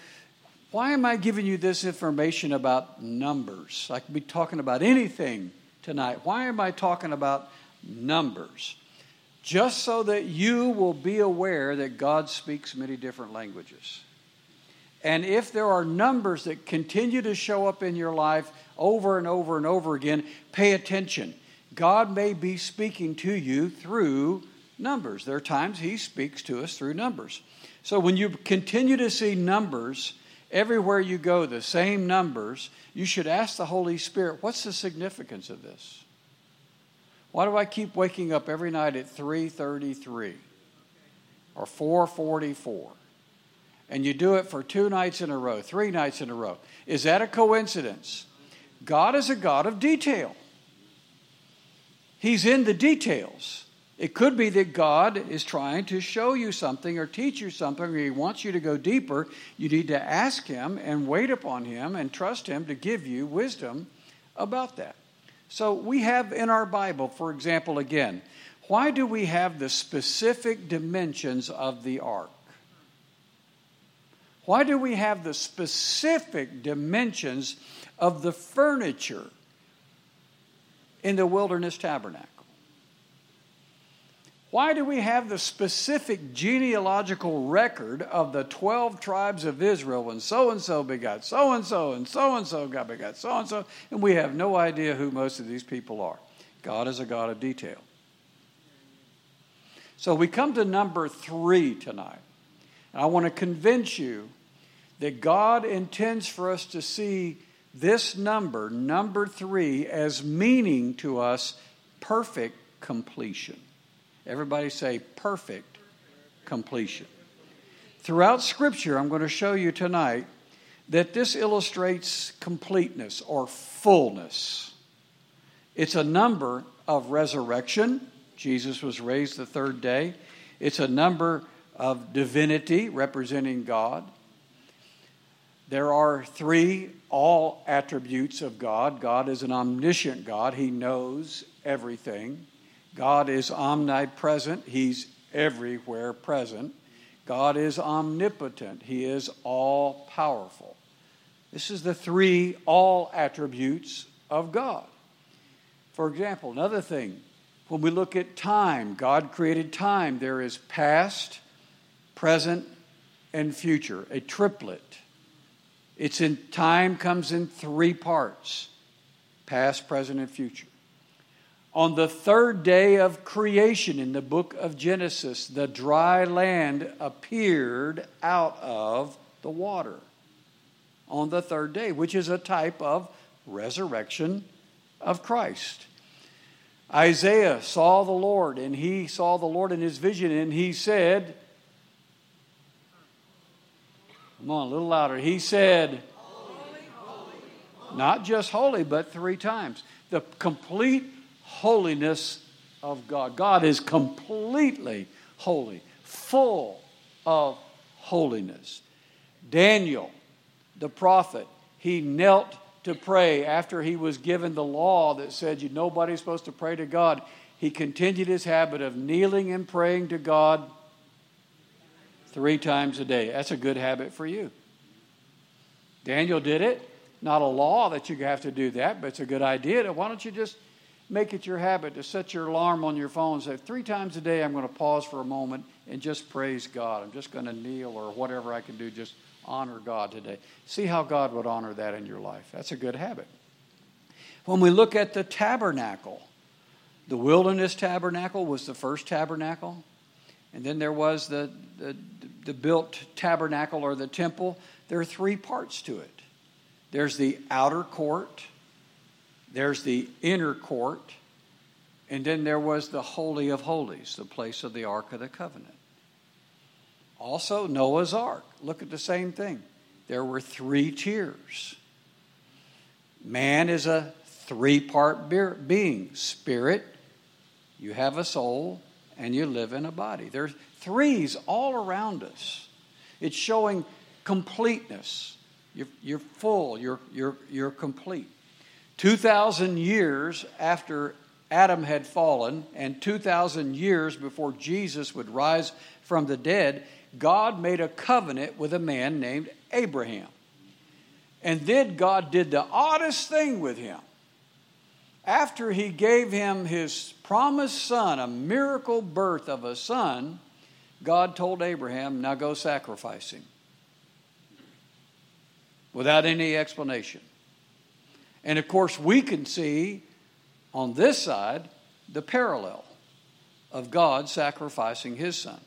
why 0.70 0.92
am 0.92 1.04
I 1.04 1.16
giving 1.16 1.46
you 1.46 1.56
this 1.56 1.84
information 1.84 2.52
about 2.52 3.02
numbers? 3.02 3.88
I 3.90 4.00
could 4.00 4.12
be 4.12 4.20
talking 4.20 4.60
about 4.60 4.82
anything 4.82 5.50
tonight. 5.82 6.20
Why 6.24 6.44
am 6.44 6.60
I 6.60 6.70
talking 6.72 7.12
about 7.12 7.48
numbers? 7.82 8.76
Just 9.42 9.78
so 9.78 10.02
that 10.02 10.24
you 10.24 10.68
will 10.70 10.92
be 10.92 11.20
aware 11.20 11.74
that 11.76 11.96
God 11.96 12.28
speaks 12.28 12.76
many 12.76 12.96
different 12.96 13.32
languages. 13.32 14.02
And 15.02 15.24
if 15.24 15.52
there 15.52 15.66
are 15.66 15.84
numbers 15.84 16.44
that 16.44 16.66
continue 16.66 17.22
to 17.22 17.34
show 17.34 17.66
up 17.66 17.82
in 17.82 17.96
your 17.96 18.12
life 18.12 18.50
over 18.76 19.16
and 19.16 19.26
over 19.26 19.56
and 19.56 19.64
over 19.64 19.94
again, 19.94 20.24
pay 20.52 20.72
attention. 20.72 21.34
God 21.74 22.14
may 22.14 22.34
be 22.34 22.56
speaking 22.56 23.14
to 23.16 23.32
you 23.32 23.70
through 23.70 24.42
numbers. 24.78 25.24
There 25.24 25.36
are 25.36 25.40
times 25.40 25.78
He 25.78 25.96
speaks 25.96 26.42
to 26.42 26.62
us 26.62 26.76
through 26.76 26.94
numbers. 26.94 27.40
So 27.82 28.00
when 28.00 28.16
you 28.16 28.30
continue 28.30 28.96
to 28.98 29.08
see 29.08 29.34
numbers, 29.34 30.14
everywhere 30.50 31.00
you 31.00 31.18
go, 31.18 31.46
the 31.46 31.62
same 31.62 32.06
numbers, 32.06 32.70
you 32.94 33.04
should 33.04 33.26
ask 33.26 33.56
the 33.56 33.66
Holy 33.66 33.98
Spirit, 33.98 34.42
what's 34.42 34.64
the 34.64 34.72
significance 34.72 35.50
of 35.50 35.62
this? 35.62 36.04
Why 37.32 37.44
do 37.44 37.56
I 37.56 37.64
keep 37.64 37.94
waking 37.94 38.32
up 38.32 38.48
every 38.48 38.70
night 38.70 38.96
at 38.96 39.06
3:33 39.14 40.34
or 41.54 41.66
4:44? 41.66 42.92
And 43.90 44.04
you 44.04 44.12
do 44.12 44.34
it 44.34 44.46
for 44.46 44.62
two 44.62 44.90
nights 44.90 45.20
in 45.20 45.30
a 45.30 45.38
row, 45.38 45.62
three 45.62 45.90
nights 45.90 46.20
in 46.20 46.30
a 46.30 46.34
row. 46.34 46.58
Is 46.86 47.04
that 47.04 47.22
a 47.22 47.26
coincidence? 47.26 48.26
God 48.84 49.14
is 49.14 49.30
a 49.30 49.36
God 49.36 49.66
of 49.66 49.78
detail. 49.78 50.36
He's 52.18 52.44
in 52.44 52.64
the 52.64 52.74
details. 52.74 53.64
It 53.98 54.14
could 54.14 54.36
be 54.36 54.48
that 54.50 54.72
God 54.72 55.16
is 55.28 55.42
trying 55.42 55.84
to 55.86 56.00
show 56.00 56.34
you 56.34 56.52
something 56.52 56.98
or 56.98 57.06
teach 57.06 57.40
you 57.40 57.50
something, 57.50 57.84
or 57.84 57.98
He 57.98 58.10
wants 58.10 58.44
you 58.44 58.52
to 58.52 58.60
go 58.60 58.76
deeper. 58.76 59.26
You 59.56 59.68
need 59.68 59.88
to 59.88 60.00
ask 60.00 60.46
Him 60.46 60.78
and 60.78 61.08
wait 61.08 61.30
upon 61.30 61.64
Him 61.64 61.96
and 61.96 62.12
trust 62.12 62.46
Him 62.46 62.66
to 62.66 62.74
give 62.74 63.06
you 63.06 63.26
wisdom 63.26 63.88
about 64.36 64.76
that. 64.76 64.94
So, 65.48 65.74
we 65.74 66.02
have 66.02 66.32
in 66.32 66.48
our 66.48 66.66
Bible, 66.66 67.08
for 67.08 67.32
example, 67.32 67.78
again, 67.78 68.22
why 68.68 68.92
do 68.92 69.04
we 69.04 69.24
have 69.24 69.58
the 69.58 69.68
specific 69.68 70.68
dimensions 70.68 71.50
of 71.50 71.82
the 71.82 72.00
ark? 72.00 72.30
Why 74.44 74.62
do 74.62 74.78
we 74.78 74.94
have 74.94 75.24
the 75.24 75.34
specific 75.34 76.62
dimensions 76.62 77.56
of 77.98 78.22
the 78.22 78.32
furniture 78.32 79.26
in 81.02 81.16
the 81.16 81.26
wilderness 81.26 81.76
tabernacle? 81.76 82.37
Why 84.50 84.72
do 84.72 84.82
we 84.82 85.00
have 85.00 85.28
the 85.28 85.38
specific 85.38 86.32
genealogical 86.32 87.48
record 87.48 88.00
of 88.00 88.32
the 88.32 88.44
12 88.44 88.98
tribes 88.98 89.44
of 89.44 89.62
Israel 89.62 90.04
when 90.04 90.20
so 90.20 90.50
and 90.50 90.60
so 90.60 90.82
begot 90.82 91.24
so 91.24 91.52
and 91.52 91.64
so 91.66 91.92
and 91.92 92.08
so 92.08 92.36
and 92.36 92.46
so 92.46 92.66
got 92.66 92.88
begot 92.88 93.18
so 93.18 93.38
and 93.38 93.48
so, 93.48 93.66
and 93.90 94.00
we 94.00 94.14
have 94.14 94.34
no 94.34 94.56
idea 94.56 94.94
who 94.94 95.10
most 95.10 95.38
of 95.38 95.46
these 95.46 95.62
people 95.62 96.00
are? 96.00 96.18
God 96.62 96.88
is 96.88 96.98
a 96.98 97.04
God 97.04 97.28
of 97.28 97.40
detail. 97.40 97.76
So 99.98 100.14
we 100.14 100.28
come 100.28 100.54
to 100.54 100.64
number 100.64 101.08
three 101.08 101.74
tonight. 101.74 102.20
And 102.94 103.02
I 103.02 103.06
want 103.06 103.26
to 103.26 103.30
convince 103.30 103.98
you 103.98 104.30
that 105.00 105.20
God 105.20 105.66
intends 105.66 106.26
for 106.26 106.50
us 106.50 106.64
to 106.66 106.80
see 106.80 107.36
this 107.74 108.16
number, 108.16 108.70
number 108.70 109.26
three, 109.26 109.86
as 109.86 110.24
meaning 110.24 110.94
to 110.94 111.18
us 111.18 111.60
perfect 112.00 112.56
completion. 112.80 113.60
Everybody 114.26 114.70
say 114.70 114.98
perfect 114.98 115.78
completion. 116.44 117.06
Throughout 118.00 118.42
Scripture, 118.42 118.98
I'm 118.98 119.08
going 119.08 119.22
to 119.22 119.28
show 119.28 119.54
you 119.54 119.72
tonight 119.72 120.26
that 120.88 121.12
this 121.12 121.36
illustrates 121.36 122.32
completeness 122.40 123.20
or 123.20 123.46
fullness. 123.46 124.72
It's 125.74 125.94
a 125.94 126.04
number 126.04 126.64
of 126.86 127.10
resurrection. 127.10 128.00
Jesus 128.36 128.82
was 128.82 129.00
raised 129.00 129.36
the 129.36 129.46
third 129.46 129.80
day. 129.80 130.14
It's 130.58 130.78
a 130.78 130.88
number 130.88 131.44
of 131.76 132.12
divinity 132.12 132.88
representing 132.88 133.64
God. 133.64 134.04
There 135.68 135.92
are 135.92 136.24
three 136.24 136.90
all 137.10 137.62
attributes 137.66 138.40
of 138.40 138.58
God. 138.58 139.00
God 139.00 139.28
is 139.28 139.42
an 139.42 139.52
omniscient 139.52 140.24
God, 140.24 140.54
He 140.54 140.70
knows 140.70 141.44
everything. 141.64 142.46
God 142.98 143.28
is 143.28 143.52
omnipresent, 143.52 144.64
He's 144.66 145.06
everywhere 145.32 146.12
present. 146.12 146.74
God 147.26 147.56
is 147.56 147.78
omnipotent, 147.78 148.82
He 148.82 149.04
is 149.04 149.30
all 149.44 150.08
powerful. 150.10 150.76
This 151.52 151.70
is 151.70 151.84
the 151.84 151.94
three 151.94 152.56
all 152.66 153.10
attributes 153.14 154.06
of 154.28 154.50
God. 154.50 154.84
For 155.92 156.08
example, 156.08 156.50
another 156.50 156.80
thing, 156.80 157.20
when 157.68 157.82
we 157.82 157.90
look 157.90 158.16
at 158.16 158.34
time, 158.34 158.94
God 158.94 159.30
created 159.30 159.72
time. 159.72 160.18
There 160.18 160.40
is 160.40 160.58
past, 160.58 161.38
present, 162.16 162.66
and 163.32 163.54
future, 163.54 164.08
a 164.10 164.18
triplet. 164.18 164.98
It's 165.96 166.20
in 166.20 166.36
time 166.50 166.96
comes 166.96 167.30
in 167.30 167.46
three 167.46 167.94
parts 167.94 168.70
past, 169.46 169.86
present, 169.86 170.18
and 170.18 170.28
future. 170.28 170.66
On 171.78 171.94
the 171.94 172.08
third 172.08 172.64
day 172.64 172.96
of 172.96 173.24
creation 173.24 174.00
in 174.00 174.10
the 174.10 174.20
book 174.20 174.52
of 174.58 174.76
Genesis, 174.76 175.46
the 175.46 175.68
dry 175.68 176.24
land 176.24 176.90
appeared 176.98 178.04
out 178.20 178.58
of 178.60 179.16
the 179.42 179.50
water 179.50 179.94
on 181.08 181.30
the 181.30 181.40
third 181.40 181.72
day, 181.72 181.92
which 181.92 182.16
is 182.16 182.28
a 182.28 182.36
type 182.36 182.82
of 182.82 183.08
resurrection 183.46 184.44
of 185.00 185.22
Christ. 185.22 185.86
Isaiah 186.92 187.62
saw 187.62 188.02
the 188.02 188.10
Lord, 188.10 188.58
and 188.58 188.74
he 188.74 189.06
saw 189.06 189.36
the 189.36 189.46
Lord 189.46 189.70
in 189.70 189.80
his 189.80 189.98
vision, 189.98 190.32
and 190.32 190.52
he 190.52 190.72
said, 190.72 191.36
Come 194.40 194.50
on, 194.50 194.66
a 194.66 194.70
little 194.70 194.88
louder. 194.88 195.18
He 195.18 195.38
said, 195.38 196.02
not 197.94 198.24
just 198.24 198.50
holy, 198.50 198.82
but 198.82 199.12
three 199.12 199.36
times. 199.36 199.84
The 200.10 200.22
complete 200.40 201.04
holiness 201.48 202.44
of 202.82 203.08
God. 203.08 203.36
God 203.36 203.64
is 203.64 203.80
completely 203.80 205.08
holy, 205.38 205.82
full 206.02 206.80
of 207.26 207.58
holiness. 207.96 208.82
Daniel, 209.48 210.10
the 210.78 210.88
prophet, 210.88 211.46
he 211.78 212.00
knelt 212.00 212.54
to 212.84 212.94
pray 212.94 213.44
after 213.44 213.82
he 213.82 213.96
was 213.96 214.18
given 214.18 214.54
the 214.54 214.64
law 214.64 215.14
that 215.14 215.32
said 215.32 215.62
you 215.62 215.68
nobody's 215.68 216.18
supposed 216.18 216.44
to 216.44 216.52
pray 216.52 216.76
to 216.76 216.86
God. 216.86 217.22
He 217.56 217.70
continued 217.70 218.28
his 218.28 218.44
habit 218.44 218.80
of 218.82 218.96
kneeling 218.96 219.52
and 219.52 219.66
praying 219.66 220.08
to 220.08 220.18
God 220.18 220.70
three 222.28 222.58
times 222.58 223.00
a 223.00 223.04
day. 223.04 223.30
That's 223.30 223.50
a 223.50 223.56
good 223.56 223.76
habit 223.76 224.12
for 224.12 224.26
you. 224.26 224.50
Daniel 226.04 226.40
did 226.40 226.60
it. 226.60 226.88
Not 227.20 227.42
a 227.42 227.46
law 227.46 227.90
that 227.90 228.08
you 228.08 228.16
have 228.16 228.42
to 228.42 228.52
do 228.52 228.70
that, 228.72 229.00
but 229.00 229.08
it's 229.08 229.20
a 229.20 229.26
good 229.26 229.42
idea. 229.42 229.92
Why 229.92 230.06
don't 230.06 230.24
you 230.24 230.30
just 230.30 230.56
make 231.10 231.32
it 231.32 231.46
your 231.46 231.58
habit 231.58 231.94
to 231.94 232.02
set 232.02 232.34
your 232.34 232.48
alarm 232.48 232.84
on 232.84 232.96
your 232.96 233.08
phone 233.08 233.34
and 233.34 233.42
say, 233.42 233.56
three 233.56 233.82
times 233.82 234.16
a 234.16 234.20
day, 234.20 234.42
I'm 234.42 234.52
going 234.52 234.66
to 234.66 234.74
pause 234.74 235.04
for 235.04 235.20
a 235.20 235.24
moment 235.24 235.64
and 235.88 236.00
just 236.00 236.28
praise 236.30 236.66
God. 236.66 237.02
I'm 237.02 237.12
just 237.12 237.30
going 237.30 237.46
to 237.46 237.52
kneel 237.52 237.90
or 237.90 238.12
whatever 238.12 238.52
I 238.52 238.60
can 238.60 238.76
do, 238.76 238.90
just 238.90 239.14
honor 239.44 239.78
God 239.78 240.12
today. 240.12 240.38
See 240.66 240.86
how 240.86 241.02
God 241.02 241.32
would 241.32 241.46
honor 241.46 241.72
that 241.74 241.94
in 241.94 242.06
your 242.06 242.20
life. 242.20 242.48
That's 242.52 242.72
a 242.72 242.76
good 242.76 242.94
habit. 242.96 243.26
When 244.44 244.60
we 244.60 244.70
look 244.70 244.94
at 244.94 245.14
the 245.14 245.24
tabernacle, 245.24 246.22
the 247.08 247.16
wilderness 247.16 247.74
tabernacle 247.74 248.46
was 248.46 248.66
the 248.66 248.74
first 248.74 249.06
tabernacle. 249.06 249.82
And 250.52 250.64
then 250.64 250.78
there 250.78 250.92
was 250.92 251.28
the, 251.28 251.50
the, 251.78 251.96
the 252.44 252.54
built 252.54 252.98
tabernacle 253.16 253.82
or 253.82 253.94
the 253.94 254.06
temple. 254.06 254.58
There 254.88 255.00
are 255.00 255.04
three 255.04 255.36
parts 255.36 255.82
to 255.82 256.00
it 256.00 256.18
there's 256.90 257.16
the 257.16 257.38
outer 257.50 257.82
court, 257.82 258.44
there's 259.52 259.82
the 259.82 260.08
inner 260.22 260.54
court, 260.54 261.14
and 262.10 262.24
then 262.24 262.44
there 262.44 262.58
was 262.58 262.88
the 262.88 263.02
Holy 263.02 263.48
of 263.48 263.62
Holies, 263.62 264.16
the 264.16 264.24
place 264.24 264.64
of 264.64 264.72
the 264.72 264.84
Ark 264.84 265.12
of 265.12 265.20
the 265.20 265.28
Covenant. 265.28 265.74
Also, 267.18 267.66
Noah's 267.66 268.14
Ark. 268.14 268.44
Look 268.62 268.82
at 268.82 268.90
the 268.90 268.98
same 268.98 269.32
thing. 269.32 269.62
There 270.06 270.24
were 270.24 270.40
three 270.40 270.90
tiers. 270.92 271.76
Man 273.24 273.68
is 273.68 273.86
a 273.86 274.12
three 274.24 274.80
part 274.80 275.28
being 275.28 276.14
spirit, 276.14 276.84
you 277.78 277.92
have 277.92 278.16
a 278.16 278.24
soul, 278.24 278.80
and 279.18 279.34
you 279.34 279.46
live 279.46 279.72
in 279.72 279.84
a 279.84 279.92
body. 279.92 280.28
There's 280.28 280.54
threes 280.80 281.36
all 281.46 281.74
around 281.74 282.22
us. 282.22 282.68
It's 283.20 283.36
showing 283.36 283.84
completeness. 284.24 285.36
You're, 285.74 285.88
you're 286.02 286.18
full, 286.18 286.78
you're, 286.78 287.00
you're, 287.12 287.36
you're 287.50 287.70
complete. 287.70 288.30
2,000 288.98 289.78
years 289.78 290.44
after 290.58 291.14
Adam 291.50 291.82
had 291.82 292.06
fallen, 292.06 292.66
and 292.74 293.00
2,000 293.00 293.74
years 293.74 294.16
before 294.16 294.52
Jesus 294.52 295.14
would 295.14 295.30
rise 295.30 295.72
from 296.02 296.26
the 296.26 296.36
dead, 296.36 296.84
God 297.18 297.60
made 297.60 297.80
a 297.80 297.88
covenant 297.88 298.58
with 298.58 298.74
a 298.74 298.78
man 298.78 299.20
named 299.20 299.48
Abraham. 299.72 300.28
And 301.42 301.60
then 301.62 301.96
God 301.96 302.30
did 302.30 302.50
the 302.50 302.64
oddest 302.64 303.28
thing 303.28 303.60
with 303.60 303.78
him. 303.78 304.00
After 305.24 305.70
he 305.70 305.90
gave 305.90 306.32
him 306.32 306.64
his 306.64 307.14
promised 307.22 307.84
son, 307.84 308.18
a 308.18 308.26
miracle 308.26 309.02
birth 309.02 309.48
of 309.48 309.64
a 309.64 309.76
son, 309.76 310.40
God 311.02 311.36
told 311.36 311.62
Abraham, 311.62 312.20
Now 312.20 312.34
go 312.34 312.54
sacrifice 312.54 313.30
him. 313.30 313.44
Without 315.92 316.26
any 316.26 316.56
explanation. 316.56 317.20
And 318.44 318.58
of 318.58 318.68
course, 318.68 318.98
we 318.98 319.22
can 319.22 319.46
see 319.46 320.02
on 320.72 320.94
this 320.94 321.18
side 321.18 321.68
the 322.08 322.22
parallel 322.22 322.84
of 323.70 323.90
God 323.90 324.28
sacrificing 324.28 325.16
his 325.16 325.36
son. 325.36 325.60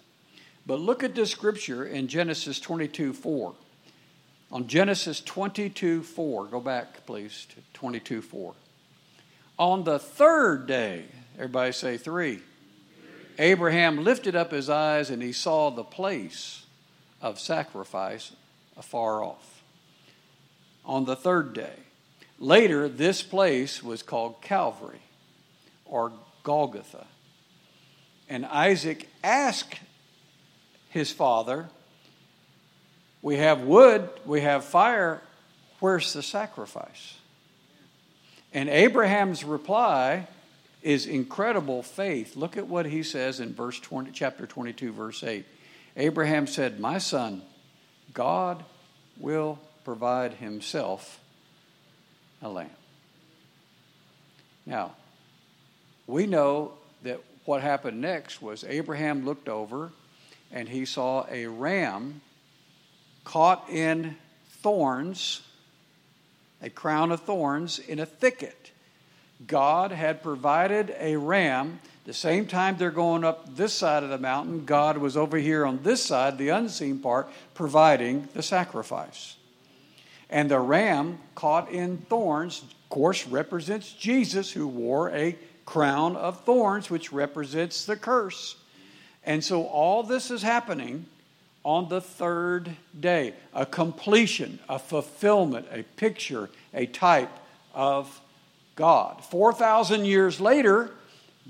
But 0.65 0.79
look 0.79 1.03
at 1.03 1.15
this 1.15 1.31
scripture 1.31 1.85
in 1.85 2.07
Genesis 2.07 2.59
22 2.59 3.13
4. 3.13 3.53
On 4.51 4.67
Genesis 4.67 5.21
22 5.21 6.03
4, 6.03 6.45
go 6.45 6.59
back 6.59 7.05
please 7.05 7.47
to 7.49 7.55
22 7.73 8.21
4. 8.21 8.53
On 9.57 9.83
the 9.83 9.99
third 9.99 10.67
day, 10.67 11.05
everybody 11.35 11.71
say 11.71 11.97
three, 11.97 12.41
Abraham 13.39 14.03
lifted 14.03 14.35
up 14.35 14.51
his 14.51 14.69
eyes 14.69 15.09
and 15.09 15.21
he 15.21 15.31
saw 15.31 15.69
the 15.69 15.83
place 15.83 16.65
of 17.21 17.39
sacrifice 17.39 18.31
afar 18.77 19.23
off. 19.23 19.63
On 20.85 21.05
the 21.05 21.15
third 21.15 21.53
day. 21.53 21.75
Later, 22.41 22.89
this 22.89 23.21
place 23.21 23.83
was 23.83 24.01
called 24.01 24.41
Calvary 24.41 25.03
or 25.85 26.11
Golgotha. 26.41 27.05
And 28.27 28.47
Isaac 28.47 29.07
asked 29.23 29.79
his 30.89 31.11
father, 31.11 31.69
We 33.21 33.37
have 33.37 33.61
wood, 33.61 34.09
we 34.25 34.41
have 34.41 34.65
fire, 34.65 35.21
where's 35.79 36.13
the 36.13 36.23
sacrifice? 36.23 37.13
And 38.51 38.69
Abraham's 38.69 39.43
reply 39.43 40.27
is 40.81 41.05
incredible 41.05 41.83
faith. 41.83 42.35
Look 42.35 42.57
at 42.57 42.65
what 42.65 42.87
he 42.87 43.03
says 43.03 43.39
in 43.39 43.53
verse 43.53 43.79
20, 43.79 44.09
chapter 44.13 44.47
22, 44.47 44.91
verse 44.91 45.23
8. 45.23 45.45
Abraham 45.95 46.47
said, 46.47 46.79
My 46.79 46.97
son, 46.97 47.43
God 48.15 48.63
will 49.19 49.59
provide 49.83 50.33
himself 50.33 51.20
a 52.41 52.49
lamb. 52.49 52.69
Now, 54.65 54.95
we 56.07 56.27
know 56.27 56.73
that 57.03 57.21
what 57.45 57.61
happened 57.61 58.01
next 58.01 58.41
was 58.41 58.63
Abraham 58.63 59.25
looked 59.25 59.49
over 59.49 59.91
and 60.51 60.67
he 60.69 60.85
saw 60.85 61.25
a 61.29 61.47
ram 61.47 62.21
caught 63.23 63.69
in 63.69 64.15
thorns, 64.61 65.41
a 66.61 66.69
crown 66.69 67.11
of 67.11 67.21
thorns 67.21 67.79
in 67.79 67.99
a 67.99 68.05
thicket. 68.05 68.71
God 69.47 69.91
had 69.91 70.21
provided 70.21 70.93
a 70.99 71.15
ram. 71.15 71.79
The 72.05 72.13
same 72.13 72.45
time 72.45 72.77
they're 72.77 72.91
going 72.91 73.23
up 73.23 73.55
this 73.55 73.73
side 73.73 74.03
of 74.03 74.09
the 74.09 74.17
mountain, 74.17 74.65
God 74.65 74.97
was 74.97 75.17
over 75.17 75.37
here 75.37 75.65
on 75.65 75.81
this 75.83 76.03
side, 76.03 76.37
the 76.37 76.49
unseen 76.49 76.99
part, 76.99 77.29
providing 77.53 78.27
the 78.33 78.43
sacrifice. 78.43 79.35
And 80.31 80.49
the 80.49 80.59
ram 80.59 81.19
caught 81.35 81.69
in 81.71 81.97
thorns, 81.97 82.61
of 82.61 82.89
course, 82.89 83.27
represents 83.27 83.91
Jesus, 83.91 84.51
who 84.51 84.67
wore 84.67 85.11
a 85.11 85.35
crown 85.65 86.15
of 86.15 86.43
thorns, 86.45 86.89
which 86.89 87.11
represents 87.11 87.85
the 87.85 87.97
curse. 87.97 88.55
And 89.25 89.43
so 89.43 89.65
all 89.65 90.03
this 90.03 90.31
is 90.31 90.41
happening 90.41 91.05
on 91.63 91.89
the 91.89 92.01
third 92.01 92.71
day 92.99 93.33
a 93.53 93.65
completion, 93.65 94.59
a 94.67 94.79
fulfillment, 94.79 95.67
a 95.71 95.83
picture, 95.83 96.49
a 96.73 96.85
type 96.87 97.29
of 97.73 98.19
God. 98.75 99.23
4,000 99.25 100.05
years 100.05 100.39
later, 100.39 100.91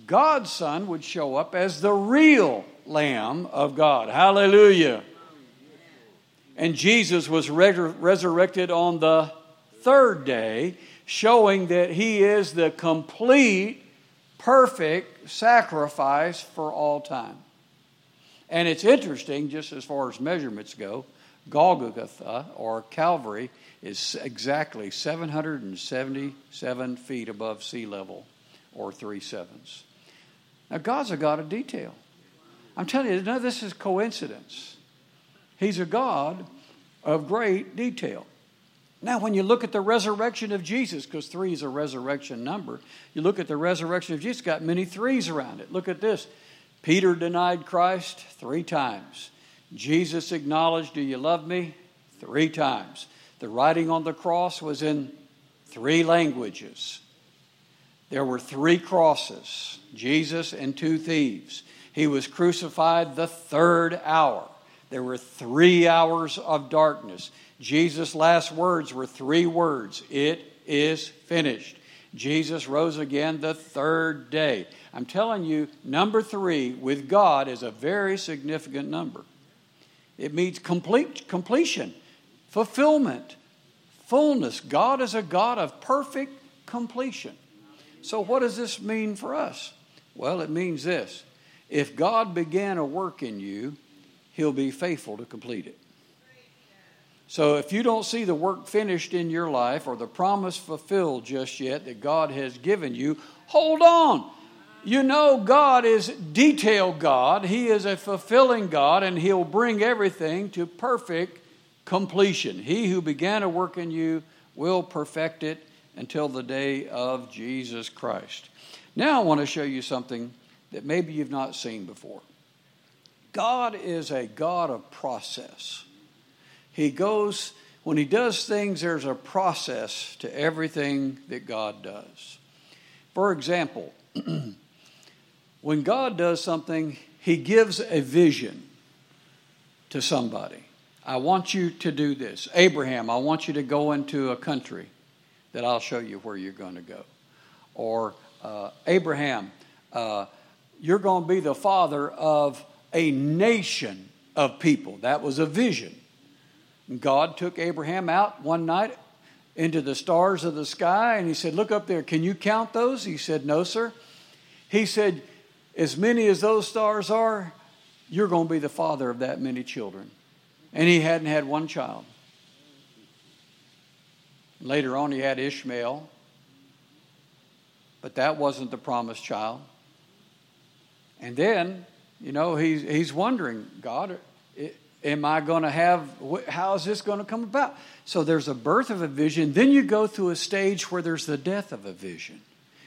God's 0.07 0.51
Son 0.51 0.87
would 0.87 1.03
show 1.03 1.35
up 1.35 1.55
as 1.55 1.81
the 1.81 1.93
real 1.93 2.65
Lamb 2.85 3.45
of 3.47 3.75
God. 3.75 4.09
Hallelujah. 4.09 5.03
And 6.57 6.75
Jesus 6.75 7.29
was 7.29 7.49
resurrected 7.49 8.71
on 8.71 8.99
the 8.99 9.31
third 9.81 10.25
day, 10.25 10.77
showing 11.05 11.67
that 11.67 11.91
he 11.91 12.23
is 12.23 12.53
the 12.53 12.71
complete, 12.71 13.83
perfect 14.37 15.29
sacrifice 15.29 16.41
for 16.41 16.71
all 16.71 17.01
time. 17.01 17.37
And 18.49 18.67
it's 18.67 18.83
interesting, 18.83 19.49
just 19.49 19.71
as 19.71 19.85
far 19.85 20.09
as 20.09 20.19
measurements 20.19 20.73
go, 20.73 21.05
Golgotha 21.49 22.45
or 22.55 22.83
Calvary 22.83 23.49
is 23.81 24.15
exactly 24.21 24.91
777 24.91 26.97
feet 26.97 27.29
above 27.29 27.63
sea 27.63 27.85
level, 27.85 28.25
or 28.75 28.91
three 28.91 29.19
sevens. 29.19 29.83
Now, 30.69 30.77
God's 30.77 31.11
a 31.11 31.17
God 31.17 31.39
of 31.39 31.49
detail. 31.49 31.95
I'm 32.77 32.85
telling 32.85 33.11
you, 33.11 33.21
none 33.21 33.37
of 33.37 33.41
this 33.41 33.63
is 33.63 33.73
coincidence. 33.73 34.77
He's 35.61 35.77
a 35.77 35.85
God 35.85 36.43
of 37.03 37.27
great 37.27 37.75
detail. 37.75 38.25
Now, 38.99 39.19
when 39.19 39.35
you 39.35 39.43
look 39.43 39.63
at 39.63 39.71
the 39.71 39.79
resurrection 39.79 40.51
of 40.51 40.63
Jesus, 40.63 41.05
because 41.05 41.27
three 41.27 41.53
is 41.53 41.61
a 41.61 41.69
resurrection 41.69 42.43
number, 42.43 42.79
you 43.13 43.21
look 43.21 43.37
at 43.37 43.47
the 43.47 43.57
resurrection 43.57 44.15
of 44.15 44.21
Jesus, 44.21 44.41
got 44.41 44.63
many 44.63 44.85
threes 44.85 45.29
around 45.29 45.61
it. 45.61 45.71
Look 45.71 45.87
at 45.87 46.01
this. 46.01 46.25
Peter 46.81 47.13
denied 47.13 47.67
Christ 47.67 48.19
three 48.39 48.63
times. 48.63 49.29
Jesus 49.71 50.31
acknowledged, 50.31 50.95
Do 50.95 51.01
you 51.01 51.19
love 51.19 51.47
me? 51.47 51.75
Three 52.19 52.49
times. 52.49 53.05
The 53.37 53.47
writing 53.47 53.91
on 53.91 54.03
the 54.03 54.13
cross 54.13 54.63
was 54.63 54.81
in 54.81 55.11
three 55.67 56.03
languages. 56.03 57.01
There 58.09 58.25
were 58.25 58.39
three 58.39 58.79
crosses 58.79 59.77
Jesus 59.93 60.53
and 60.53 60.75
two 60.75 60.97
thieves. 60.97 61.61
He 61.93 62.07
was 62.07 62.25
crucified 62.25 63.15
the 63.15 63.27
third 63.27 64.01
hour. 64.03 64.47
There 64.91 65.01
were 65.01 65.17
three 65.17 65.87
hours 65.87 66.37
of 66.37 66.69
darkness. 66.69 67.31
Jesus' 67.59 68.13
last 68.13 68.51
words 68.51 68.93
were 68.93 69.07
three 69.07 69.47
words 69.47 70.03
It 70.11 70.41
is 70.67 71.07
finished. 71.07 71.77
Jesus 72.13 72.67
rose 72.67 72.97
again 72.97 73.39
the 73.39 73.53
third 73.53 74.29
day. 74.29 74.67
I'm 74.93 75.05
telling 75.05 75.45
you, 75.45 75.69
number 75.85 76.21
three 76.21 76.73
with 76.73 77.07
God 77.07 77.47
is 77.47 77.63
a 77.63 77.71
very 77.71 78.17
significant 78.17 78.89
number. 78.89 79.23
It 80.17 80.33
means 80.33 80.59
complete 80.59 81.25
completion, 81.29 81.93
fulfillment, 82.49 83.37
fullness. 84.07 84.59
God 84.59 85.01
is 85.01 85.15
a 85.15 85.21
God 85.21 85.57
of 85.57 85.79
perfect 85.79 86.33
completion. 86.65 87.37
So, 88.01 88.19
what 88.19 88.39
does 88.39 88.57
this 88.57 88.81
mean 88.81 89.15
for 89.15 89.33
us? 89.33 89.73
Well, 90.15 90.41
it 90.41 90.49
means 90.49 90.83
this 90.83 91.23
if 91.69 91.95
God 91.95 92.35
began 92.35 92.77
a 92.77 92.85
work 92.85 93.23
in 93.23 93.39
you, 93.39 93.77
He'll 94.33 94.53
be 94.53 94.71
faithful 94.71 95.17
to 95.17 95.25
complete 95.25 95.67
it. 95.67 95.77
So 97.27 97.55
if 97.55 97.71
you 97.71 97.81
don't 97.81 98.03
see 98.03 98.25
the 98.25 98.35
work 98.35 98.67
finished 98.67 99.13
in 99.13 99.29
your 99.29 99.49
life 99.49 99.87
or 99.87 99.95
the 99.95 100.07
promise 100.07 100.57
fulfilled 100.57 101.23
just 101.23 101.61
yet 101.61 101.85
that 101.85 102.01
God 102.01 102.29
has 102.31 102.57
given 102.57 102.93
you, 102.93 103.17
hold 103.47 103.81
on. 103.81 104.29
You 104.83 105.03
know, 105.03 105.39
God 105.39 105.85
is 105.85 106.09
detail 106.09 106.91
God. 106.91 107.45
He 107.45 107.67
is 107.67 107.85
a 107.85 107.95
fulfilling 107.95 108.67
God, 108.67 109.03
and 109.03 109.17
He'll 109.17 109.43
bring 109.43 109.83
everything 109.83 110.49
to 110.51 110.65
perfect 110.65 111.39
completion. 111.85 112.57
He 112.57 112.89
who 112.89 113.01
began 113.01 113.43
a 113.43 113.49
work 113.49 113.77
in 113.77 113.91
you 113.91 114.23
will 114.55 114.81
perfect 114.81 115.43
it 115.43 115.65
until 115.95 116.27
the 116.27 116.43
day 116.43 116.89
of 116.89 117.31
Jesus 117.31 117.89
Christ. 117.89 118.49
Now, 118.95 119.21
I 119.21 119.23
want 119.23 119.39
to 119.39 119.45
show 119.45 119.63
you 119.63 119.81
something 119.81 120.33
that 120.71 120.83
maybe 120.83 121.13
you've 121.13 121.31
not 121.31 121.55
seen 121.55 121.85
before. 121.85 122.21
God 123.33 123.75
is 123.75 124.11
a 124.11 124.27
God 124.27 124.69
of 124.69 124.89
process. 124.91 125.85
He 126.71 126.91
goes, 126.91 127.53
when 127.83 127.97
He 127.97 128.05
does 128.05 128.45
things, 128.45 128.81
there's 128.81 129.05
a 129.05 129.15
process 129.15 130.15
to 130.17 130.39
everything 130.39 131.19
that 131.29 131.45
God 131.45 131.81
does. 131.81 132.37
For 133.13 133.31
example, 133.31 133.93
when 135.61 135.83
God 135.83 136.17
does 136.17 136.43
something, 136.43 136.97
He 137.19 137.37
gives 137.37 137.79
a 137.79 138.01
vision 138.01 138.63
to 139.89 140.01
somebody. 140.01 140.63
I 141.05 141.17
want 141.17 141.53
you 141.53 141.71
to 141.71 141.91
do 141.91 142.13
this. 142.15 142.47
Abraham, 142.53 143.09
I 143.09 143.17
want 143.17 143.47
you 143.47 143.55
to 143.55 143.63
go 143.63 143.91
into 143.91 144.31
a 144.31 144.35
country 144.35 144.87
that 145.53 145.65
I'll 145.65 145.79
show 145.79 145.99
you 145.99 146.19
where 146.19 146.37
you're 146.37 146.53
going 146.53 146.75
to 146.75 146.81
go. 146.81 147.03
Or 147.73 148.13
uh, 148.43 148.69
Abraham, 148.87 149.51
uh, 149.91 150.27
you're 150.79 150.99
going 150.99 151.23
to 151.23 151.27
be 151.27 151.39
the 151.39 151.55
father 151.55 152.09
of 152.09 152.63
a 152.93 153.11
nation 153.11 154.09
of 154.35 154.59
people. 154.59 154.97
That 154.97 155.21
was 155.21 155.39
a 155.39 155.45
vision. 155.45 155.95
God 156.99 157.37
took 157.37 157.57
Abraham 157.57 158.09
out 158.09 158.41
one 158.41 158.65
night 158.65 158.97
into 159.55 159.81
the 159.81 159.95
stars 159.95 160.43
of 160.43 160.55
the 160.55 160.65
sky 160.65 161.17
and 161.17 161.27
he 161.27 161.33
said, 161.33 161.53
Look 161.53 161.71
up 161.71 161.87
there, 161.87 162.03
can 162.03 162.23
you 162.23 162.33
count 162.33 162.73
those? 162.73 163.03
He 163.03 163.17
said, 163.17 163.45
No, 163.45 163.63
sir. 163.63 163.93
He 164.67 164.85
said, 164.85 165.21
As 165.75 165.97
many 165.97 166.27
as 166.27 166.41
those 166.41 166.67
stars 166.67 167.09
are, 167.09 167.53
you're 168.09 168.27
going 168.27 168.47
to 168.47 168.51
be 168.51 168.59
the 168.59 168.69
father 168.69 169.09
of 169.09 169.19
that 169.19 169.39
many 169.39 169.63
children. 169.63 170.11
And 170.73 170.87
he 170.87 171.01
hadn't 171.01 171.27
had 171.27 171.45
one 171.45 171.67
child. 171.67 172.05
Later 174.61 174.95
on, 174.95 175.11
he 175.11 175.19
had 175.19 175.39
Ishmael, 175.39 176.07
but 178.01 178.15
that 178.15 178.37
wasn't 178.37 178.69
the 178.69 178.77
promised 178.77 179.23
child. 179.23 179.61
And 181.19 181.35
then, 181.35 181.85
you 182.21 182.31
know, 182.31 182.55
he's, 182.55 182.81
he's 182.81 183.11
wondering, 183.11 183.65
God, 183.81 184.17
am 185.03 185.25
I 185.25 185.41
going 185.41 185.63
to 185.63 185.69
have, 185.69 186.07
how 186.47 186.75
is 186.75 186.85
this 186.85 187.01
going 187.01 187.19
to 187.19 187.25
come 187.25 187.43
about? 187.43 187.75
So 188.05 188.23
there's 188.23 188.47
a 188.47 188.53
birth 188.53 188.89
of 188.89 189.01
a 189.01 189.07
vision. 189.07 189.53
Then 189.53 189.71
you 189.71 189.83
go 189.83 190.07
through 190.07 190.29
a 190.29 190.35
stage 190.35 190.91
where 190.91 191.01
there's 191.01 191.25
the 191.25 191.37
death 191.37 191.71
of 191.71 191.85
a 191.85 191.91
vision. 191.91 192.41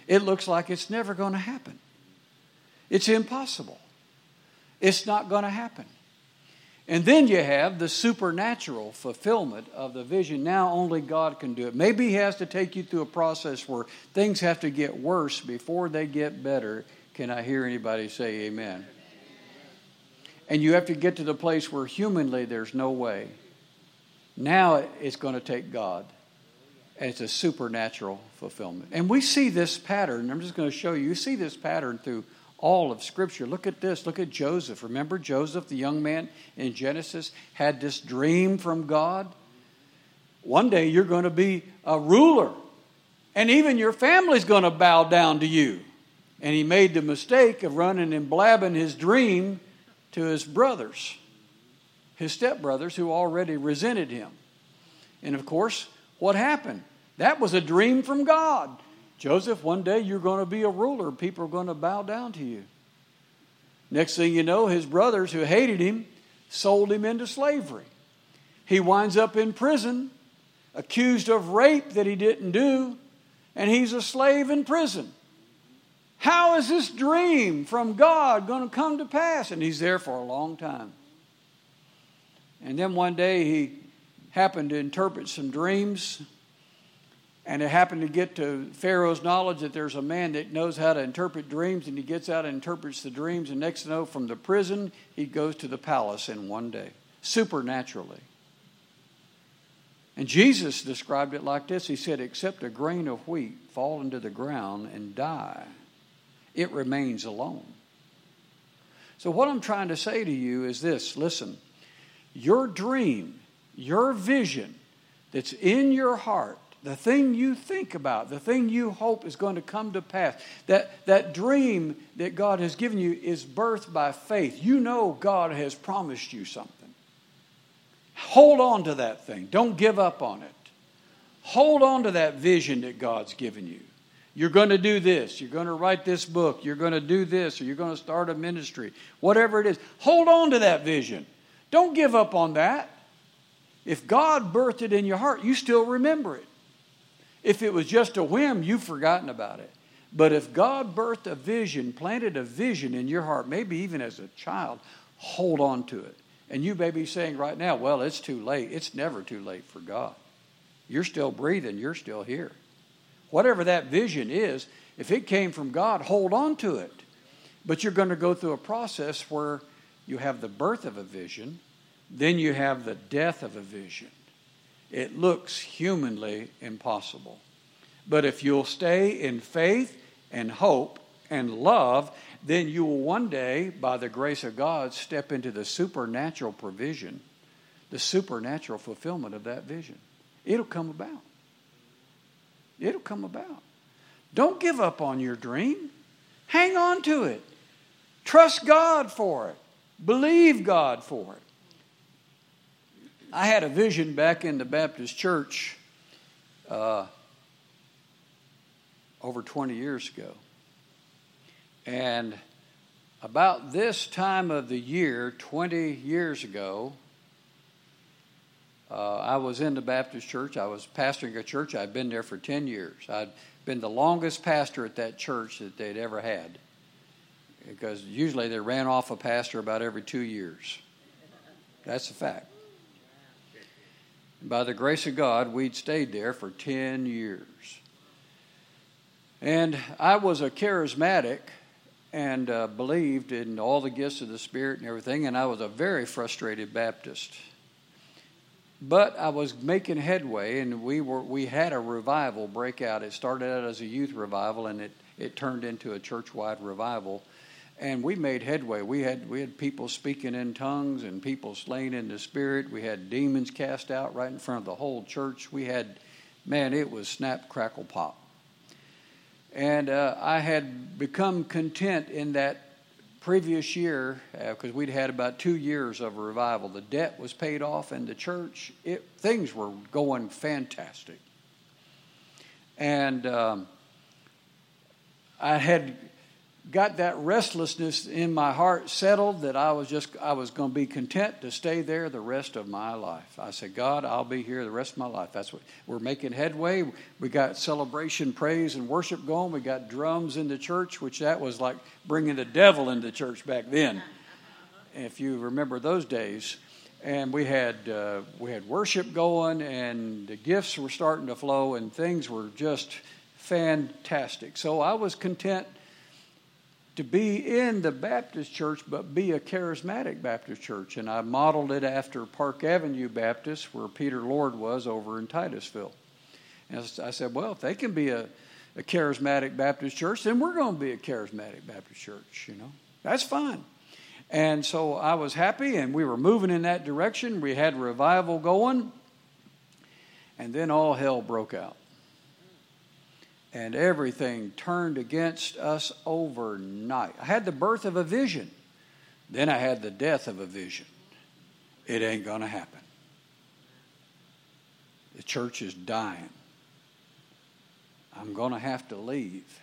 It 0.06 0.22
looks 0.22 0.46
like 0.46 0.70
it's 0.70 0.90
never 0.90 1.14
going 1.14 1.32
to 1.32 1.38
happen. 1.38 1.78
It's 2.90 3.08
impossible. 3.08 3.78
It's 4.80 5.06
not 5.06 5.28
going 5.28 5.44
to 5.44 5.50
happen. 5.50 5.86
And 6.86 7.04
then 7.06 7.28
you 7.28 7.42
have 7.42 7.78
the 7.78 7.88
supernatural 7.88 8.92
fulfillment 8.92 9.66
of 9.74 9.94
the 9.94 10.04
vision. 10.04 10.44
Now 10.44 10.70
only 10.70 11.00
God 11.00 11.40
can 11.40 11.54
do 11.54 11.66
it. 11.66 11.74
Maybe 11.74 12.08
He 12.08 12.14
has 12.14 12.36
to 12.36 12.46
take 12.46 12.76
you 12.76 12.82
through 12.82 13.00
a 13.00 13.06
process 13.06 13.66
where 13.66 13.86
things 14.12 14.40
have 14.40 14.60
to 14.60 14.70
get 14.70 14.98
worse 14.98 15.40
before 15.40 15.88
they 15.88 16.06
get 16.06 16.42
better. 16.42 16.84
Can 17.14 17.30
I 17.30 17.42
hear 17.42 17.64
anybody 17.64 18.08
say 18.08 18.42
amen? 18.42 18.86
And 20.48 20.62
you 20.62 20.74
have 20.74 20.86
to 20.86 20.94
get 20.94 21.16
to 21.16 21.24
the 21.24 21.34
place 21.34 21.72
where 21.72 21.86
humanly 21.86 22.44
there's 22.44 22.74
no 22.74 22.90
way. 22.90 23.28
Now 24.36 24.84
it's 25.00 25.16
going 25.16 25.34
to 25.34 25.40
take 25.40 25.72
God. 25.72 26.04
And 26.98 27.10
it's 27.10 27.20
a 27.20 27.28
supernatural 27.28 28.20
fulfillment. 28.36 28.90
And 28.92 29.08
we 29.08 29.20
see 29.20 29.48
this 29.48 29.78
pattern. 29.78 30.30
I'm 30.30 30.40
just 30.40 30.54
going 30.54 30.70
to 30.70 30.76
show 30.76 30.92
you. 30.92 31.08
You 31.08 31.14
see 31.14 31.34
this 31.34 31.56
pattern 31.56 31.98
through 31.98 32.24
all 32.58 32.92
of 32.92 33.02
Scripture. 33.02 33.46
Look 33.46 33.66
at 33.66 33.80
this. 33.80 34.06
Look 34.06 34.18
at 34.18 34.30
Joseph. 34.30 34.82
Remember 34.82 35.18
Joseph, 35.18 35.68
the 35.68 35.76
young 35.76 36.02
man 36.02 36.28
in 36.56 36.72
Genesis, 36.72 37.32
had 37.54 37.80
this 37.80 38.00
dream 38.00 38.58
from 38.58 38.86
God? 38.86 39.32
One 40.42 40.70
day 40.70 40.86
you're 40.88 41.04
going 41.04 41.24
to 41.24 41.30
be 41.30 41.64
a 41.84 41.98
ruler, 41.98 42.52
and 43.34 43.50
even 43.50 43.78
your 43.78 43.92
family's 43.92 44.44
going 44.44 44.62
to 44.62 44.70
bow 44.70 45.04
down 45.04 45.40
to 45.40 45.46
you. 45.46 45.80
And 46.40 46.54
he 46.54 46.62
made 46.62 46.94
the 46.94 47.02
mistake 47.02 47.62
of 47.62 47.76
running 47.76 48.12
and 48.12 48.28
blabbing 48.28 48.74
his 48.74 48.94
dream 48.94 49.60
to 50.14 50.22
his 50.22 50.44
brothers, 50.44 51.16
his 52.16 52.36
stepbrothers, 52.36 52.94
who 52.94 53.12
already 53.12 53.56
resented 53.56 54.10
him. 54.10 54.30
And 55.22 55.34
of 55.34 55.44
course, 55.44 55.88
what 56.20 56.36
happened? 56.36 56.84
That 57.18 57.40
was 57.40 57.52
a 57.52 57.60
dream 57.60 58.02
from 58.02 58.24
God. 58.24 58.70
Joseph, 59.18 59.64
one 59.64 59.82
day 59.82 60.00
you're 60.00 60.18
going 60.18 60.40
to 60.40 60.46
be 60.46 60.62
a 60.62 60.68
ruler. 60.68 61.10
People 61.10 61.44
are 61.44 61.48
going 61.48 61.66
to 61.66 61.74
bow 61.74 62.02
down 62.02 62.32
to 62.32 62.44
you. 62.44 62.62
Next 63.90 64.16
thing 64.16 64.34
you 64.34 64.42
know, 64.42 64.66
his 64.68 64.86
brothers 64.86 65.32
who 65.32 65.40
hated 65.40 65.80
him 65.80 66.06
sold 66.48 66.92
him 66.92 67.04
into 67.04 67.26
slavery. 67.26 67.84
He 68.66 68.80
winds 68.80 69.16
up 69.16 69.36
in 69.36 69.52
prison, 69.52 70.10
accused 70.74 71.28
of 71.28 71.48
rape 71.48 71.90
that 71.90 72.06
he 72.06 72.14
didn't 72.14 72.52
do, 72.52 72.96
and 73.56 73.70
he's 73.70 73.92
a 73.92 74.02
slave 74.02 74.50
in 74.50 74.64
prison. 74.64 75.12
How 76.24 76.56
is 76.56 76.70
this 76.70 76.88
dream 76.88 77.66
from 77.66 77.96
God 77.96 78.46
going 78.46 78.66
to 78.66 78.74
come 78.74 78.96
to 78.96 79.04
pass? 79.04 79.50
And 79.50 79.60
he's 79.60 79.78
there 79.78 79.98
for 79.98 80.16
a 80.16 80.22
long 80.22 80.56
time. 80.56 80.94
And 82.64 82.78
then 82.78 82.94
one 82.94 83.14
day 83.14 83.44
he 83.44 83.78
happened 84.30 84.70
to 84.70 84.76
interpret 84.76 85.28
some 85.28 85.50
dreams 85.50 86.22
and 87.44 87.60
it 87.60 87.68
happened 87.68 88.00
to 88.00 88.08
get 88.08 88.36
to 88.36 88.70
Pharaoh's 88.72 89.22
knowledge 89.22 89.60
that 89.60 89.74
there's 89.74 89.96
a 89.96 90.00
man 90.00 90.32
that 90.32 90.50
knows 90.50 90.78
how 90.78 90.94
to 90.94 91.00
interpret 91.00 91.50
dreams, 91.50 91.88
and 91.88 91.98
he 91.98 92.02
gets 92.02 92.30
out 92.30 92.46
and 92.46 92.54
interprets 92.54 93.02
the 93.02 93.10
dreams. 93.10 93.50
And 93.50 93.60
next 93.60 93.82
to 93.82 93.90
know, 93.90 94.06
from 94.06 94.28
the 94.28 94.34
prison, 94.34 94.92
he 95.14 95.26
goes 95.26 95.54
to 95.56 95.68
the 95.68 95.76
palace 95.76 96.30
in 96.30 96.48
one 96.48 96.70
day, 96.70 96.88
supernaturally. 97.20 98.22
And 100.16 100.26
Jesus 100.26 100.80
described 100.80 101.34
it 101.34 101.44
like 101.44 101.68
this 101.68 101.86
He 101.86 101.96
said, 101.96 102.18
Except 102.18 102.62
a 102.62 102.70
grain 102.70 103.08
of 103.08 103.28
wheat 103.28 103.58
fall 103.72 104.00
into 104.00 104.20
the 104.20 104.30
ground 104.30 104.88
and 104.94 105.14
die, 105.14 105.66
it 106.54 106.70
remains 106.70 107.24
alone. 107.24 107.64
So, 109.18 109.30
what 109.30 109.48
I'm 109.48 109.60
trying 109.60 109.88
to 109.88 109.96
say 109.96 110.24
to 110.24 110.30
you 110.30 110.64
is 110.64 110.80
this 110.80 111.16
listen, 111.16 111.56
your 112.34 112.66
dream, 112.66 113.40
your 113.74 114.12
vision 114.12 114.74
that's 115.32 115.52
in 115.52 115.92
your 115.92 116.16
heart, 116.16 116.58
the 116.82 116.94
thing 116.94 117.34
you 117.34 117.54
think 117.54 117.94
about, 117.94 118.28
the 118.28 118.38
thing 118.38 118.68
you 118.68 118.90
hope 118.90 119.24
is 119.24 119.36
going 119.36 119.54
to 119.54 119.62
come 119.62 119.92
to 119.92 120.02
pass, 120.02 120.40
that, 120.66 121.06
that 121.06 121.32
dream 121.32 121.96
that 122.16 122.34
God 122.34 122.60
has 122.60 122.76
given 122.76 122.98
you 122.98 123.12
is 123.12 123.44
birthed 123.44 123.92
by 123.92 124.12
faith. 124.12 124.62
You 124.62 124.78
know 124.78 125.16
God 125.18 125.52
has 125.52 125.74
promised 125.74 126.32
you 126.34 126.44
something. 126.44 126.94
Hold 128.16 128.60
on 128.60 128.84
to 128.84 128.96
that 128.96 129.26
thing. 129.26 129.48
Don't 129.50 129.76
give 129.78 129.98
up 129.98 130.22
on 130.22 130.42
it. 130.42 130.50
Hold 131.42 131.82
on 131.82 132.02
to 132.04 132.10
that 132.12 132.34
vision 132.34 132.82
that 132.82 132.98
God's 132.98 133.34
given 133.34 133.66
you. 133.66 133.80
You're 134.34 134.50
going 134.50 134.70
to 134.70 134.78
do 134.78 134.98
this. 134.98 135.40
You're 135.40 135.50
going 135.50 135.66
to 135.66 135.72
write 135.72 136.04
this 136.04 136.24
book. 136.24 136.64
You're 136.64 136.74
going 136.74 136.92
to 136.92 137.00
do 137.00 137.24
this, 137.24 137.60
or 137.60 137.64
you're 137.64 137.76
going 137.76 137.92
to 137.92 137.96
start 137.96 138.28
a 138.28 138.34
ministry. 138.34 138.92
Whatever 139.20 139.60
it 139.60 139.66
is, 139.66 139.78
hold 139.98 140.28
on 140.28 140.50
to 140.50 140.58
that 140.58 140.84
vision. 140.84 141.24
Don't 141.70 141.94
give 141.94 142.14
up 142.14 142.34
on 142.34 142.54
that. 142.54 142.90
If 143.84 144.06
God 144.06 144.52
birthed 144.52 144.82
it 144.82 144.92
in 144.92 145.04
your 145.04 145.18
heart, 145.18 145.44
you 145.44 145.54
still 145.54 145.86
remember 145.86 146.36
it. 146.36 146.46
If 147.42 147.62
it 147.62 147.72
was 147.72 147.86
just 147.86 148.16
a 148.16 148.24
whim, 148.24 148.62
you've 148.62 148.82
forgotten 148.82 149.28
about 149.28 149.60
it. 149.60 149.70
But 150.12 150.32
if 150.32 150.52
God 150.52 150.96
birthed 150.96 151.26
a 151.26 151.34
vision, 151.34 151.92
planted 151.92 152.36
a 152.36 152.42
vision 152.42 152.94
in 152.94 153.08
your 153.08 153.22
heart, 153.22 153.48
maybe 153.48 153.78
even 153.78 154.00
as 154.00 154.18
a 154.18 154.28
child, 154.36 154.80
hold 155.18 155.60
on 155.60 155.84
to 155.86 156.00
it. 156.00 156.16
And 156.48 156.64
you 156.64 156.74
may 156.74 156.90
be 156.90 157.06
saying 157.06 157.36
right 157.36 157.58
now, 157.58 157.76
well, 157.76 158.00
it's 158.02 158.20
too 158.20 158.42
late. 158.42 158.72
It's 158.72 158.94
never 158.94 159.22
too 159.22 159.40
late 159.40 159.64
for 159.64 159.80
God. 159.80 160.14
You're 160.88 161.04
still 161.04 161.30
breathing, 161.30 161.78
you're 161.78 161.94
still 161.94 162.22
here. 162.22 162.52
Whatever 163.34 163.64
that 163.64 163.86
vision 163.86 164.30
is, 164.30 164.68
if 164.96 165.10
it 165.10 165.26
came 165.26 165.50
from 165.50 165.72
God, 165.72 166.02
hold 166.02 166.32
on 166.32 166.54
to 166.58 166.76
it. 166.76 166.92
But 167.66 167.82
you're 167.82 167.92
going 167.92 168.10
to 168.10 168.14
go 168.14 168.32
through 168.32 168.52
a 168.52 168.56
process 168.56 169.28
where 169.28 169.60
you 170.06 170.18
have 170.18 170.40
the 170.40 170.46
birth 170.46 170.84
of 170.84 170.98
a 170.98 171.02
vision, 171.02 171.58
Then 172.08 172.38
you 172.38 172.52
have 172.52 172.84
the 172.84 172.94
death 172.94 173.42
of 173.42 173.56
a 173.56 173.60
vision. 173.60 174.12
It 174.92 175.18
looks 175.18 175.58
humanly 175.58 176.52
impossible. 176.60 177.40
But 178.08 178.24
if 178.24 178.44
you'll 178.44 178.64
stay 178.64 179.20
in 179.20 179.40
faith 179.40 180.00
and 180.30 180.52
hope 180.52 181.00
and 181.28 181.54
love, 181.54 182.16
then 182.46 182.68
you 182.68 182.84
will 182.84 183.00
one 183.00 183.30
day, 183.30 183.70
by 183.70 183.96
the 183.96 184.08
grace 184.08 184.44
of 184.44 184.54
God, 184.54 184.94
step 184.94 185.32
into 185.32 185.50
the 185.50 185.64
supernatural 185.64 186.52
provision, 186.52 187.20
the 187.90 187.98
supernatural 187.98 188.78
fulfillment 188.78 189.34
of 189.34 189.42
that 189.42 189.64
vision. 189.64 189.98
It'll 190.44 190.64
come 190.64 190.88
about. 190.88 191.22
It'll 192.78 193.00
come 193.00 193.24
about. 193.24 193.62
Don't 194.34 194.58
give 194.58 194.80
up 194.80 195.00
on 195.00 195.20
your 195.20 195.36
dream. 195.36 195.90
Hang 196.48 196.76
on 196.76 197.02
to 197.02 197.24
it. 197.24 197.42
Trust 198.24 198.66
God 198.66 199.12
for 199.12 199.50
it. 199.50 199.56
Believe 200.04 200.64
God 200.64 201.04
for 201.04 201.34
it. 201.34 201.42
I 203.32 203.46
had 203.46 203.64
a 203.64 203.68
vision 203.68 204.14
back 204.14 204.44
in 204.44 204.58
the 204.58 204.64
Baptist 204.64 205.16
church 205.16 205.76
uh, 206.68 207.06
over 209.20 209.42
20 209.42 209.74
years 209.74 210.10
ago. 210.16 210.32
And 211.86 212.34
about 213.22 213.72
this 213.72 214.06
time 214.06 214.50
of 214.50 214.68
the 214.68 214.78
year, 214.78 215.32
20 215.38 215.92
years 215.92 216.44
ago, 216.44 216.92
uh, 218.94 219.16
I 219.16 219.38
was 219.38 219.60
in 219.60 219.74
the 219.74 219.80
Baptist 219.80 220.28
church. 220.28 220.56
I 220.56 220.66
was 220.66 220.86
pastoring 220.96 221.36
a 221.36 221.42
church. 221.42 221.74
I'd 221.74 221.92
been 221.92 222.08
there 222.08 222.22
for 222.22 222.38
10 222.38 222.68
years. 222.68 223.08
I'd 223.08 223.30
been 223.64 223.80
the 223.80 223.90
longest 223.90 224.44
pastor 224.44 224.84
at 224.86 224.94
that 224.96 225.18
church 225.18 225.58
that 225.58 225.76
they'd 225.76 225.96
ever 225.96 226.20
had 226.20 226.58
because 227.68 228.04
usually 228.04 228.48
they 228.48 228.60
ran 228.60 228.86
off 228.86 229.10
a 229.10 229.16
pastor 229.16 229.58
about 229.58 229.82
every 229.82 230.02
two 230.02 230.20
years. 230.20 230.78
That's 231.84 232.08
a 232.10 232.14
fact. 232.14 232.46
by 234.40 234.62
the 234.62 234.74
grace 234.74 235.06
of 235.06 235.16
God, 235.16 235.52
we'd 235.52 235.74
stayed 235.74 236.12
there 236.12 236.32
for 236.32 236.50
10 236.50 237.06
years. 237.06 237.80
And 239.40 239.76
I 239.98 240.16
was 240.16 240.40
a 240.40 240.50
charismatic 240.50 241.40
and 242.12 242.48
uh, 242.48 242.68
believed 242.68 243.32
in 243.32 243.58
all 243.58 243.80
the 243.80 243.90
gifts 243.90 244.20
of 244.20 244.28
the 244.28 244.38
Spirit 244.38 244.78
and 244.78 244.88
everything, 244.88 245.26
and 245.26 245.36
I 245.36 245.46
was 245.46 245.60
a 245.60 245.68
very 245.68 246.06
frustrated 246.06 246.72
Baptist. 246.72 247.34
But 248.82 249.18
I 249.18 249.30
was 249.30 249.54
making 249.62 249.96
headway, 249.96 250.60
and 250.60 250.82
we 250.82 251.00
were 251.00 251.22
we 251.22 251.46
had 251.46 251.72
a 251.72 251.78
revival 251.78 252.48
breakout. 252.48 253.02
It 253.02 253.12
started 253.12 253.46
out 253.46 253.64
as 253.64 253.80
a 253.80 253.86
youth 253.86 254.12
revival, 254.12 254.66
and 254.66 254.80
it, 254.80 254.92
it 255.18 255.36
turned 255.36 255.64
into 255.64 255.92
a 255.92 255.98
church 255.98 256.34
wide 256.34 256.62
revival 256.62 257.22
and 257.78 258.02
we 258.02 258.14
made 258.14 258.42
headway. 258.42 258.82
We 258.82 259.02
had 259.02 259.28
we 259.28 259.40
had 259.40 259.58
people 259.58 259.88
speaking 259.88 260.34
in 260.34 260.54
tongues 260.54 261.02
and 261.02 261.22
people 261.22 261.54
slain 261.54 261.94
in 261.94 262.08
the 262.08 262.18
spirit. 262.18 262.70
We 262.70 262.82
had 262.82 263.10
demons 263.10 263.50
cast 263.50 263.90
out 263.90 264.14
right 264.14 264.30
in 264.30 264.38
front 264.38 264.60
of 264.60 264.64
the 264.64 264.74
whole 264.74 265.04
church. 265.04 265.52
We 265.52 265.64
had, 265.64 265.98
man, 266.46 266.72
it 266.72 266.90
was 266.90 267.08
snap 267.08 267.48
crackle 267.48 267.84
pop. 267.84 268.20
And 269.52 269.88
uh, 269.88 270.16
I 270.20 270.40
had 270.40 270.98
become 270.98 271.44
content 271.44 272.08
in 272.08 272.32
that 272.32 272.63
previous 273.24 273.74
year 273.74 274.20
because 274.32 274.70
uh, 274.70 274.74
we'd 274.74 274.90
had 274.90 275.08
about 275.08 275.38
two 275.38 275.56
years 275.56 276.02
of 276.02 276.18
revival. 276.18 276.68
The 276.68 276.82
debt 276.82 277.18
was 277.18 277.32
paid 277.32 277.62
off 277.62 277.90
and 277.90 278.06
the 278.06 278.14
church. 278.14 278.70
It, 278.84 279.02
things 279.16 279.54
were 279.54 279.70
going 279.90 280.28
fantastic, 280.28 281.18
and 282.76 283.26
um, 283.26 283.66
I 285.40 285.56
had 285.56 285.96
got 286.70 286.96
that 286.96 287.16
restlessness 287.18 288.06
in 288.06 288.32
my 288.32 288.52
heart 288.52 288.88
settled 288.88 289.42
that 289.42 289.54
I 289.54 289.72
was 289.72 289.88
just 289.88 290.16
I 290.16 290.32
was 290.32 290.50
going 290.50 290.70
to 290.70 290.74
be 290.74 290.86
content 290.86 291.42
to 291.42 291.50
stay 291.50 291.82
there 291.82 292.08
the 292.08 292.20
rest 292.20 292.56
of 292.56 292.68
my 292.68 292.94
life. 292.94 293.38
I 293.38 293.50
said, 293.50 293.74
God, 293.74 294.04
I'll 294.04 294.24
be 294.24 294.42
here 294.42 294.64
the 294.64 294.70
rest 294.70 294.92
of 294.92 294.98
my 294.98 295.06
life. 295.06 295.30
That's 295.32 295.52
what 295.52 295.62
we're 295.86 295.98
making 295.98 296.32
headway. 296.32 296.90
We 297.20 297.28
got 297.28 297.58
celebration, 297.58 298.32
praise, 298.32 298.76
and 298.76 298.88
worship 298.88 299.26
going. 299.26 299.52
We 299.52 299.60
got 299.60 299.88
drums 299.88 300.36
in 300.36 300.48
the 300.48 300.58
church, 300.58 301.00
which 301.02 301.18
that 301.18 301.40
was 301.40 301.60
like 301.60 301.76
bringing 302.06 302.36
the 302.36 302.44
devil 302.46 302.88
into 302.88 303.12
church 303.12 303.44
back 303.46 303.70
then, 303.70 304.02
if 304.94 305.20
you 305.20 305.38
remember 305.38 305.78
those 305.78 306.04
days. 306.06 306.56
And 307.02 307.30
we 307.34 307.44
had 307.44 307.86
uh, 307.86 308.22
we 308.38 308.50
had 308.50 308.66
worship 308.66 309.12
going, 309.12 309.60
and 309.60 310.26
the 310.26 310.36
gifts 310.36 310.78
were 310.78 310.88
starting 310.88 311.26
to 311.26 311.36
flow, 311.36 311.74
and 311.74 311.92
things 311.92 312.30
were 312.30 312.48
just 312.56 312.96
fantastic. 313.36 314.56
So 314.56 314.80
I 314.80 314.94
was 314.94 315.14
content 315.14 315.66
to 316.96 317.02
be 317.02 317.58
in 317.58 317.82
the 317.82 317.90
Baptist 317.90 318.52
church, 318.52 318.82
but 318.86 319.14
be 319.14 319.32
a 319.32 319.40
charismatic 319.40 320.22
Baptist 320.22 320.62
church. 320.62 320.96
And 320.96 321.10
I 321.10 321.22
modeled 321.22 321.72
it 321.72 321.82
after 321.82 322.24
Park 322.24 322.62
Avenue 322.62 323.08
Baptist, 323.08 323.74
where 323.74 323.88
Peter 323.88 324.20
Lord 324.20 324.54
was 324.54 324.86
over 324.86 325.18
in 325.18 325.26
Titusville. 325.26 325.92
And 326.70 326.90
I 327.02 327.10
said, 327.10 327.34
well, 327.34 327.52
if 327.52 327.60
they 327.60 327.74
can 327.74 327.92
be 327.92 328.10
a, 328.10 328.28
a 328.76 328.82
charismatic 328.82 329.56
Baptist 329.56 329.96
church, 329.96 330.22
then 330.22 330.38
we're 330.38 330.54
going 330.54 330.74
to 330.74 330.80
be 330.80 330.92
a 330.92 330.96
charismatic 330.96 331.66
Baptist 331.66 332.00
church, 332.00 332.46
you 332.48 332.54
know. 332.54 332.72
That's 333.02 333.22
fine. 333.22 333.64
And 334.30 334.64
so 334.64 334.94
I 334.94 335.14
was 335.14 335.34
happy, 335.34 335.76
and 335.76 335.92
we 335.92 336.04
were 336.04 336.16
moving 336.16 336.50
in 336.50 336.62
that 336.62 336.84
direction. 336.84 337.40
We 337.40 337.54
had 337.54 337.78
revival 337.78 338.38
going, 338.38 338.92
and 340.38 340.54
then 340.54 340.70
all 340.70 340.94
hell 340.94 341.20
broke 341.22 341.54
out 341.54 341.76
and 343.54 343.76
everything 343.76 344.50
turned 344.56 344.98
against 344.98 345.56
us 345.56 345.92
overnight. 346.04 347.14
I 347.20 347.24
had 347.24 347.44
the 347.44 347.52
birth 347.52 347.84
of 347.84 347.94
a 347.96 348.04
vision, 348.04 348.50
then 349.30 349.48
I 349.48 349.56
had 349.56 349.80
the 349.80 349.90
death 349.90 350.26
of 350.26 350.40
a 350.40 350.46
vision. 350.46 350.86
It 351.86 352.02
ain't 352.02 352.24
going 352.24 352.40
to 352.40 352.46
happen. 352.46 352.80
The 355.14 355.22
church 355.22 355.62
is 355.62 355.72
dying. 355.72 356.30
I'm 358.16 358.34
going 358.34 358.52
to 358.52 358.58
have 358.58 358.88
to 358.88 358.96
leave. 358.96 359.60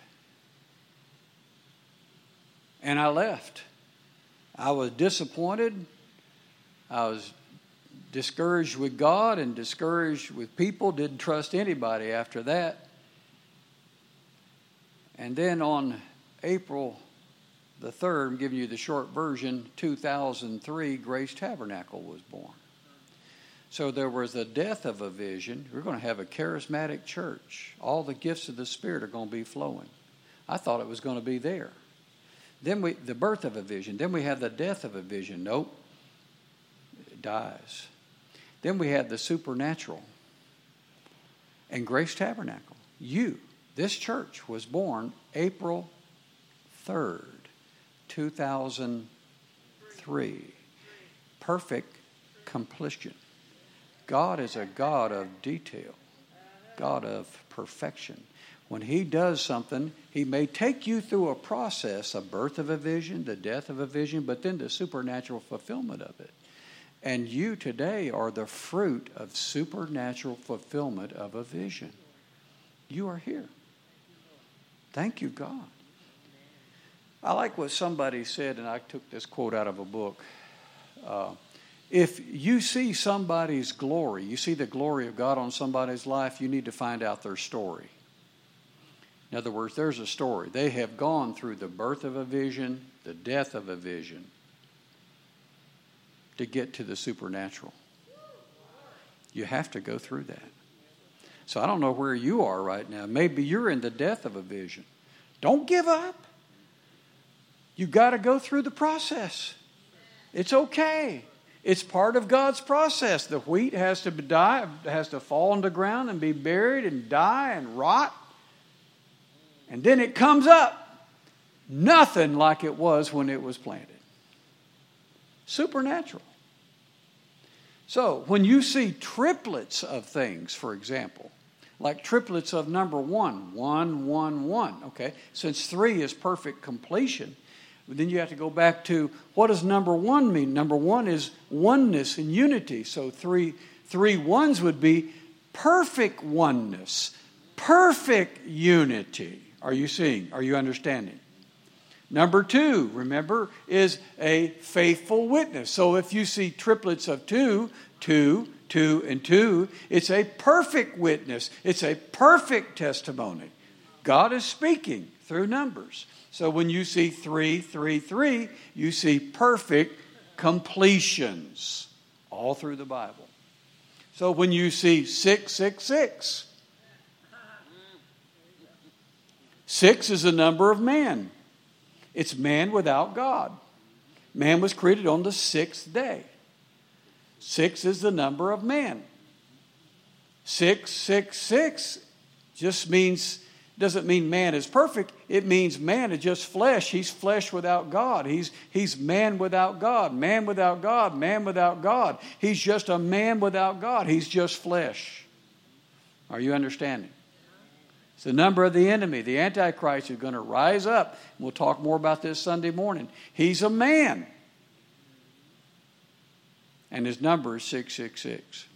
And 2.82 2.98
I 2.98 3.08
left. 3.08 3.62
I 4.56 4.70
was 4.70 4.90
disappointed. 4.90 5.86
I 6.90 7.08
was 7.08 7.32
discouraged 8.12 8.76
with 8.76 8.96
God 8.96 9.38
and 9.38 9.54
discouraged 9.54 10.30
with 10.30 10.56
people. 10.56 10.92
Didn't 10.92 11.18
trust 11.18 11.54
anybody 11.54 12.12
after 12.12 12.42
that. 12.44 12.81
And 15.22 15.36
then 15.36 15.62
on 15.62 16.02
April 16.42 16.98
the 17.80 17.92
3rd, 17.92 18.26
I'm 18.26 18.36
giving 18.38 18.58
you 18.58 18.66
the 18.66 18.76
short 18.76 19.10
version, 19.10 19.68
2003, 19.76 20.96
Grace 20.96 21.32
Tabernacle 21.32 22.02
was 22.02 22.20
born. 22.22 22.50
So 23.70 23.92
there 23.92 24.10
was 24.10 24.32
the 24.32 24.44
death 24.44 24.84
of 24.84 25.00
a 25.00 25.10
vision. 25.10 25.66
We're 25.72 25.82
going 25.82 26.00
to 26.00 26.04
have 26.04 26.18
a 26.18 26.24
charismatic 26.24 27.04
church. 27.04 27.72
All 27.80 28.02
the 28.02 28.14
gifts 28.14 28.48
of 28.48 28.56
the 28.56 28.66
Spirit 28.66 29.04
are 29.04 29.06
going 29.06 29.28
to 29.28 29.32
be 29.32 29.44
flowing. 29.44 29.88
I 30.48 30.56
thought 30.56 30.80
it 30.80 30.88
was 30.88 30.98
going 30.98 31.20
to 31.20 31.24
be 31.24 31.38
there. 31.38 31.70
Then 32.60 32.82
we, 32.82 32.94
the 32.94 33.14
birth 33.14 33.44
of 33.44 33.54
a 33.54 33.62
vision. 33.62 33.98
Then 33.98 34.10
we 34.10 34.24
had 34.24 34.40
the 34.40 34.50
death 34.50 34.82
of 34.82 34.96
a 34.96 35.02
vision. 35.02 35.44
Nope, 35.44 35.72
it 37.12 37.22
dies. 37.22 37.86
Then 38.62 38.76
we 38.76 38.88
had 38.88 39.08
the 39.08 39.18
supernatural 39.18 40.02
and 41.70 41.86
Grace 41.86 42.16
Tabernacle. 42.16 42.76
You 42.98 43.38
this 43.74 43.96
church 43.96 44.46
was 44.48 44.66
born 44.66 45.12
April 45.34 45.90
3rd, 46.86 47.24
2003. 48.08 50.54
Perfect 51.40 51.96
completion. 52.44 53.14
God 54.06 54.38
is 54.40 54.56
a 54.56 54.66
God 54.66 55.10
of 55.12 55.40
detail, 55.40 55.94
God 56.76 57.04
of 57.04 57.38
perfection. 57.48 58.22
When 58.68 58.82
He 58.82 59.04
does 59.04 59.40
something, 59.40 59.92
He 60.10 60.24
may 60.24 60.46
take 60.46 60.86
you 60.86 61.00
through 61.00 61.30
a 61.30 61.34
process, 61.34 62.14
a 62.14 62.20
birth 62.20 62.58
of 62.58 62.68
a 62.68 62.76
vision, 62.76 63.24
the 63.24 63.36
death 63.36 63.70
of 63.70 63.78
a 63.78 63.86
vision, 63.86 64.24
but 64.24 64.42
then 64.42 64.58
the 64.58 64.68
supernatural 64.68 65.40
fulfillment 65.40 66.02
of 66.02 66.20
it. 66.20 66.28
And 67.02 67.26
you 67.26 67.56
today 67.56 68.10
are 68.10 68.30
the 68.30 68.46
fruit 68.46 69.08
of 69.16 69.34
supernatural 69.34 70.36
fulfillment 70.36 71.12
of 71.12 71.34
a 71.34 71.42
vision. 71.42 71.92
You 72.88 73.08
are 73.08 73.16
here. 73.16 73.48
Thank 74.92 75.22
you, 75.22 75.28
God. 75.28 75.64
I 77.22 77.32
like 77.32 77.56
what 77.56 77.70
somebody 77.70 78.24
said, 78.24 78.58
and 78.58 78.66
I 78.66 78.78
took 78.78 79.08
this 79.10 79.26
quote 79.26 79.54
out 79.54 79.66
of 79.68 79.78
a 79.78 79.84
book. 79.84 80.22
Uh, 81.06 81.30
if 81.90 82.20
you 82.26 82.60
see 82.60 82.92
somebody's 82.92 83.72
glory, 83.72 84.24
you 84.24 84.36
see 84.36 84.54
the 84.54 84.66
glory 84.66 85.06
of 85.06 85.16
God 85.16 85.38
on 85.38 85.50
somebody's 85.50 86.06
life, 86.06 86.40
you 86.40 86.48
need 86.48 86.64
to 86.64 86.72
find 86.72 87.02
out 87.02 87.22
their 87.22 87.36
story. 87.36 87.88
In 89.30 89.38
other 89.38 89.50
words, 89.50 89.74
there's 89.76 89.98
a 89.98 90.06
story. 90.06 90.48
They 90.50 90.70
have 90.70 90.96
gone 90.96 91.34
through 91.34 91.56
the 91.56 91.68
birth 91.68 92.04
of 92.04 92.16
a 92.16 92.24
vision, 92.24 92.86
the 93.04 93.14
death 93.14 93.54
of 93.54 93.68
a 93.68 93.76
vision, 93.76 94.26
to 96.38 96.46
get 96.46 96.74
to 96.74 96.84
the 96.84 96.96
supernatural. 96.96 97.72
You 99.32 99.44
have 99.44 99.70
to 99.70 99.80
go 99.80 99.98
through 99.98 100.24
that. 100.24 100.42
So 101.52 101.60
I 101.60 101.66
don't 101.66 101.80
know 101.80 101.92
where 101.92 102.14
you 102.14 102.44
are 102.44 102.62
right 102.62 102.88
now. 102.88 103.04
Maybe 103.04 103.44
you're 103.44 103.68
in 103.68 103.82
the 103.82 103.90
death 103.90 104.24
of 104.24 104.36
a 104.36 104.40
vision. 104.40 104.86
Don't 105.42 105.66
give 105.66 105.86
up. 105.86 106.16
You 107.76 107.86
got 107.86 108.10
to 108.10 108.18
go 108.18 108.38
through 108.38 108.62
the 108.62 108.70
process. 108.70 109.52
It's 110.32 110.54
okay. 110.54 111.26
It's 111.62 111.82
part 111.82 112.16
of 112.16 112.26
God's 112.26 112.62
process. 112.62 113.26
The 113.26 113.40
wheat 113.40 113.74
has 113.74 114.00
to 114.04 114.10
die, 114.10 114.66
has 114.84 115.08
to 115.08 115.20
fall 115.20 115.52
into 115.52 115.68
the 115.68 115.74
ground 115.74 116.08
and 116.08 116.18
be 116.18 116.32
buried 116.32 116.86
and 116.86 117.10
die 117.10 117.52
and 117.52 117.78
rot. 117.78 118.16
And 119.68 119.84
then 119.84 120.00
it 120.00 120.14
comes 120.14 120.46
up. 120.46 121.06
Nothing 121.68 122.38
like 122.38 122.64
it 122.64 122.78
was 122.78 123.12
when 123.12 123.28
it 123.28 123.42
was 123.42 123.58
planted. 123.58 123.88
Supernatural. 125.44 126.22
So, 127.88 128.24
when 128.26 128.42
you 128.42 128.62
see 128.62 128.92
triplets 128.92 129.82
of 129.82 130.06
things, 130.06 130.54
for 130.54 130.72
example, 130.72 131.30
like 131.82 132.04
triplets 132.04 132.52
of 132.52 132.68
number 132.68 133.00
one, 133.00 133.54
one, 133.54 134.06
one, 134.06 134.44
one, 134.44 134.76
okay, 134.86 135.12
since 135.32 135.66
three 135.66 136.00
is 136.00 136.14
perfect 136.14 136.62
completion, 136.62 137.34
then 137.88 138.08
you 138.08 138.20
have 138.20 138.28
to 138.28 138.36
go 138.36 138.48
back 138.48 138.84
to 138.84 139.10
what 139.34 139.48
does 139.48 139.64
number 139.64 139.94
one 139.94 140.32
mean? 140.32 140.54
Number 140.54 140.76
one 140.76 141.08
is 141.08 141.32
oneness 141.50 142.16
and 142.16 142.32
unity. 142.32 142.84
So 142.84 143.10
three, 143.10 143.54
three 143.86 144.16
ones 144.16 144.62
would 144.62 144.80
be 144.80 145.12
perfect 145.52 146.22
oneness, 146.22 147.16
perfect 147.56 148.46
unity. 148.46 149.42
Are 149.60 149.72
you 149.72 149.88
seeing? 149.88 150.28
Are 150.32 150.42
you 150.42 150.56
understanding? 150.56 151.18
Number 152.08 152.44
two, 152.44 152.90
remember, 152.94 153.50
is 153.66 153.98
a 154.20 154.48
faithful 154.60 155.28
witness. 155.28 155.70
So 155.70 155.96
if 155.96 156.12
you 156.12 156.26
see 156.26 156.50
triplets 156.50 157.08
of 157.08 157.26
two, 157.26 157.70
two, 157.98 158.48
two, 158.72 159.04
and 159.06 159.22
two, 159.22 159.68
it's 159.90 160.10
a 160.10 160.24
perfect 160.24 160.96
witness. 160.96 161.50
It's 161.62 161.82
a 161.82 161.94
perfect 161.94 162.78
testimony. 162.78 163.50
God 164.02 164.32
is 164.32 164.46
speaking 164.46 165.12
through 165.24 165.46
numbers. 165.46 166.06
So 166.30 166.48
when 166.48 166.70
you 166.70 166.84
see 166.84 167.10
three, 167.10 167.60
three, 167.60 168.00
three, 168.00 168.48
you 168.74 168.90
see 168.90 169.20
perfect 169.20 170.00
completions 170.38 171.88
all 172.30 172.54
through 172.54 172.76
the 172.76 172.86
Bible. 172.86 173.28
So 174.14 174.32
when 174.32 174.52
you 174.52 174.70
see 174.70 175.04
six, 175.04 175.52
six, 175.52 175.84
six, 175.84 176.46
six 179.66 180.08
is 180.08 180.22
the 180.22 180.32
number 180.32 180.70
of 180.70 180.80
man. 180.80 181.30
It's 182.14 182.34
man 182.34 182.72
without 182.72 183.14
God. 183.14 183.52
Man 184.34 184.62
was 184.62 184.72
created 184.72 185.06
on 185.06 185.24
the 185.24 185.32
sixth 185.32 185.92
day. 185.92 186.24
Six 187.44 187.84
is 187.84 188.00
the 188.00 188.12
number 188.12 188.52
of 188.52 188.62
man. 188.62 189.02
Six, 190.44 190.92
six, 190.92 191.36
six 191.36 191.98
just 192.54 192.88
means 192.88 193.40
doesn't 193.78 194.06
mean 194.06 194.30
man 194.30 194.54
is 194.54 194.66
perfect. 194.66 195.12
It 195.28 195.44
means 195.44 195.78
man 195.78 196.12
is 196.12 196.20
just 196.20 196.46
flesh. 196.46 196.90
He's 196.90 197.10
flesh 197.10 197.52
without 197.52 197.90
God. 197.90 198.26
He's, 198.26 198.52
he's 198.70 198.96
man 198.96 199.38
without 199.38 199.80
God. 199.80 200.14
Man 200.14 200.46
without 200.46 200.82
God. 200.82 201.16
Man 201.16 201.44
without 201.44 201.82
God. 201.82 202.18
He's 202.38 202.60
just 202.60 202.88
a 202.88 202.98
man 202.98 203.40
without 203.40 203.80
God. 203.80 204.06
He's 204.06 204.28
just 204.28 204.56
flesh. 204.58 205.24
Are 206.30 206.38
you 206.38 206.54
understanding? 206.54 207.10
It's 208.14 208.24
the 208.24 208.32
number 208.32 208.62
of 208.62 208.72
the 208.72 208.88
enemy, 208.88 209.22
the 209.22 209.40
Antichrist, 209.40 210.08
who's 210.08 210.18
going 210.18 210.34
to 210.34 210.40
rise 210.40 210.86
up. 210.86 211.18
We'll 211.40 211.50
talk 211.50 211.80
more 211.80 211.96
about 211.96 212.22
this 212.22 212.38
Sunday 212.38 212.70
morning. 212.70 213.08
He's 213.32 213.62
a 213.62 213.70
man. 213.70 214.28
And 216.92 217.06
his 217.06 217.22
number 217.22 217.56
is 217.56 217.64
666. 217.64 218.66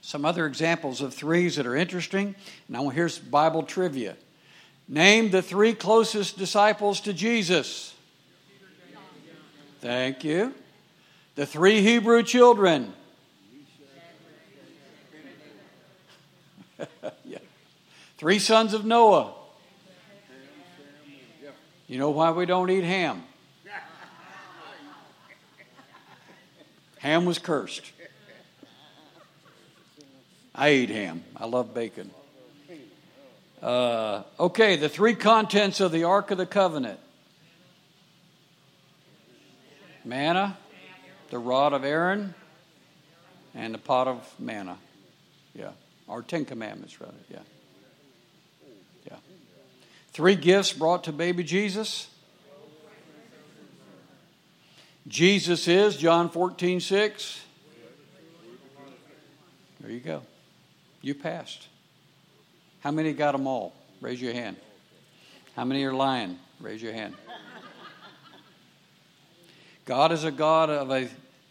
Some 0.00 0.24
other 0.24 0.46
examples 0.46 1.00
of 1.00 1.12
threes 1.12 1.56
that 1.56 1.66
are 1.66 1.74
interesting. 1.74 2.36
Now, 2.68 2.88
here's 2.88 3.18
Bible 3.18 3.64
trivia. 3.64 4.16
Name 4.86 5.30
the 5.30 5.42
three 5.42 5.74
closest 5.74 6.38
disciples 6.38 7.00
to 7.00 7.12
Jesus. 7.12 7.94
Thank 9.80 10.22
you. 10.22 10.54
The 11.34 11.46
three 11.46 11.80
Hebrew 11.80 12.22
children. 12.22 12.92
yeah. 17.24 17.38
Three 18.18 18.38
sons 18.38 18.72
of 18.72 18.84
Noah. 18.84 19.34
You 21.88 21.98
know 21.98 22.10
why 22.10 22.30
we 22.30 22.46
don't 22.46 22.70
eat 22.70 22.84
ham? 22.84 23.24
Ham 27.04 27.26
was 27.26 27.38
cursed. 27.38 27.92
I 30.54 30.68
ate 30.68 30.88
ham. 30.88 31.22
I 31.36 31.44
love 31.44 31.74
bacon. 31.74 32.10
Uh, 33.62 34.22
okay, 34.40 34.76
the 34.76 34.88
three 34.88 35.14
contents 35.14 35.80
of 35.80 35.92
the 35.92 36.04
Ark 36.04 36.30
of 36.30 36.38
the 36.38 36.46
Covenant 36.46 36.98
manna, 40.02 40.56
the 41.28 41.38
rod 41.38 41.74
of 41.74 41.84
Aaron, 41.84 42.34
and 43.54 43.74
the 43.74 43.78
pot 43.78 44.08
of 44.08 44.34
manna. 44.40 44.78
Yeah. 45.54 45.72
Our 46.08 46.22
Ten 46.22 46.46
Commandments, 46.46 47.02
rather. 47.02 47.12
Yeah. 47.30 47.38
Yeah. 49.10 49.16
Three 50.12 50.36
gifts 50.36 50.72
brought 50.72 51.04
to 51.04 51.12
baby 51.12 51.44
Jesus. 51.44 52.08
Jesus 55.06 55.68
is 55.68 55.96
John 55.96 56.30
14, 56.30 56.80
6. 56.80 57.40
There 59.80 59.90
you 59.90 60.00
go. 60.00 60.22
You 61.02 61.14
passed. 61.14 61.68
How 62.80 62.90
many 62.90 63.12
got 63.12 63.32
them 63.32 63.46
all? 63.46 63.74
Raise 64.00 64.20
your 64.20 64.32
hand. 64.32 64.56
How 65.56 65.64
many 65.64 65.84
are 65.84 65.92
lying? 65.92 66.38
Raise 66.58 66.82
your 66.82 66.94
hand. 66.94 67.14
God 69.84 70.12
is 70.12 70.24
a 70.24 70.30
God 70.30 70.70
of 70.70 70.90
a 70.90 71.08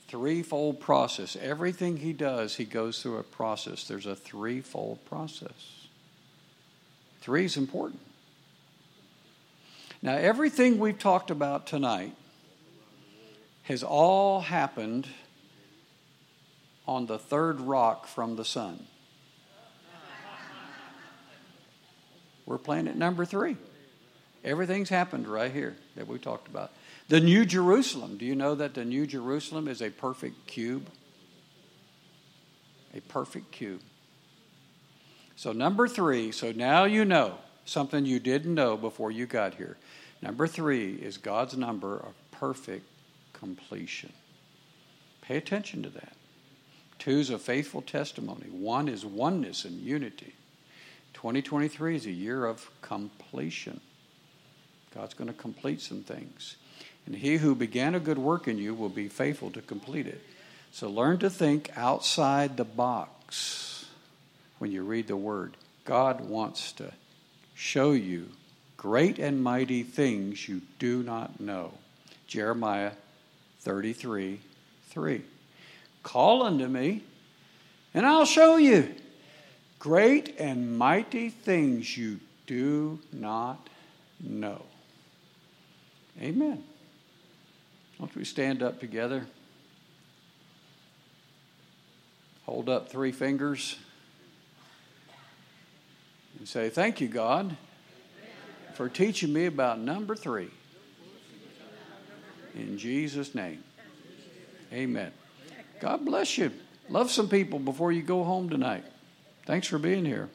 threefold 0.08 0.80
process. 0.80 1.38
Everything 1.40 1.98
He 1.98 2.12
does, 2.12 2.56
He 2.56 2.66
goes 2.66 3.02
through 3.02 3.18
a 3.18 3.24
process. 3.24 3.84
There's 3.88 4.08
a 4.08 4.16
threefold 4.16 5.06
process. 5.06 5.88
Three 7.22 7.46
is 7.46 7.56
important. 7.56 8.02
Now, 10.02 10.16
everything 10.16 10.80
we've 10.80 10.98
talked 10.98 11.30
about 11.30 11.68
tonight 11.68 12.16
has 13.64 13.84
all 13.84 14.42
happened 14.42 15.08
on 16.88 17.06
the 17.06 17.18
third 17.18 17.62
rock 17.62 18.08
from 18.08 18.36
the 18.36 18.46
sun. 18.46 18.88
We're 22.46 22.58
planet 22.58 22.98
number 22.98 23.24
three. 23.24 23.56
Everything's 24.44 24.90
happened 24.90 25.28
right 25.28 25.52
here 25.52 25.78
that 25.96 26.08
we 26.08 26.20
talked 26.20 26.50
about. 26.50 26.72
The 27.08 27.22
New 27.22 27.46
Jerusalem. 27.46 28.18
Do 28.18 28.26
you 28.26 28.36
know 28.36 28.56
that 28.56 28.74
the 28.74 28.84
New 28.84 29.08
Jerusalem 29.08 29.70
is 29.70 29.82
a 29.82 29.90
perfect 29.90 30.46
cube? 30.46 30.90
A 32.94 33.00
perfect 33.00 33.52
cube. 33.52 33.82
So, 35.38 35.54
number 35.54 35.88
three, 35.88 36.32
so 36.32 36.52
now 36.52 36.84
you 36.84 37.06
know 37.06 37.38
something 37.66 38.06
you 38.06 38.20
didn't 38.20 38.54
know 38.54 38.76
before 38.76 39.10
you 39.12 39.26
got 39.26 39.56
here. 39.56 39.78
Number 40.22 40.48
three 40.48 40.94
is 40.94 41.18
God's 41.18 41.58
number 41.58 41.98
of 41.98 42.14
perfect 42.32 42.86
completion. 43.44 44.14
Pay 45.22 45.36
attention 45.36 45.84
to 45.84 45.90
that. 45.90 46.14
Two 46.98 47.20
is 47.20 47.30
a 47.30 47.38
faithful 47.38 47.82
testimony, 47.82 48.48
one 48.50 48.88
is 48.88 49.06
oneness 49.06 49.66
and 49.66 49.82
unity. 49.82 50.34
2023 51.14 51.98
is 51.98 52.06
a 52.06 52.12
year 52.12 52.46
of 52.46 52.70
completion. 52.82 53.82
God's 54.96 55.14
going 55.14 55.28
to 55.28 55.34
complete 55.34 55.82
some 55.82 56.04
things. 56.04 56.56
And 57.06 57.16
he 57.16 57.38
who 57.38 57.54
began 57.54 57.96
a 57.96 58.00
good 58.00 58.18
work 58.18 58.48
in 58.48 58.58
you 58.58 58.74
will 58.74 58.90
be 58.90 59.10
faithful 59.10 59.52
to 59.52 59.62
complete 59.62 60.08
it. 60.08 60.22
So 60.72 60.90
learn 60.90 61.18
to 61.20 61.30
think 61.30 61.70
outside 61.76 62.56
the 62.56 62.64
box 62.64 63.86
when 64.60 64.72
you 64.72 64.84
read 64.84 65.08
the 65.08 65.18
word. 65.18 65.58
God 65.84 66.22
wants 66.22 66.72
to 66.74 66.94
show 67.54 67.92
you 67.92 68.30
great 68.78 69.20
and 69.20 69.44
mighty 69.44 69.84
things 69.84 70.48
you 70.48 70.62
do 70.80 71.04
not 71.04 71.40
know. 71.40 71.74
Jeremiah 72.26 72.94
33 73.64 74.40
3. 74.90 75.22
Call 76.04 76.44
unto 76.44 76.68
me, 76.68 77.04
and 77.94 78.06
I'll 78.06 78.26
show 78.26 78.58
you 78.58 78.94
great 79.80 80.36
and 80.38 80.78
mighty 80.78 81.30
things 81.30 81.98
you 81.98 82.20
do 82.46 83.00
not 83.12 83.70
know. 84.20 84.62
Amen. 86.22 86.64
Won't 87.98 88.16
we 88.16 88.26
stand 88.26 88.62
up 88.62 88.80
together? 88.80 89.26
Hold 92.46 92.68
up 92.68 92.90
three 92.90 93.14
fingers 93.14 93.78
and 96.38 96.48
say, 96.48 96.70
Thank 96.70 97.00
you, 97.00 97.08
God, 97.08 97.56
for 98.76 98.90
teaching 98.90 99.32
me 99.32 99.46
about 99.46 99.80
number 99.80 100.16
three. 100.16 100.50
In 102.56 102.78
Jesus' 102.78 103.34
name. 103.34 103.64
Amen. 104.72 105.12
God 105.80 106.06
bless 106.06 106.38
you. 106.38 106.52
Love 106.90 107.12
some 107.12 107.30
people 107.30 107.60
before 107.60 107.92
you 107.92 108.02
go 108.02 108.24
home 108.24 108.50
tonight. 108.50 108.84
Thanks 109.46 109.68
for 109.68 109.78
being 109.78 110.06
here. 110.06 110.30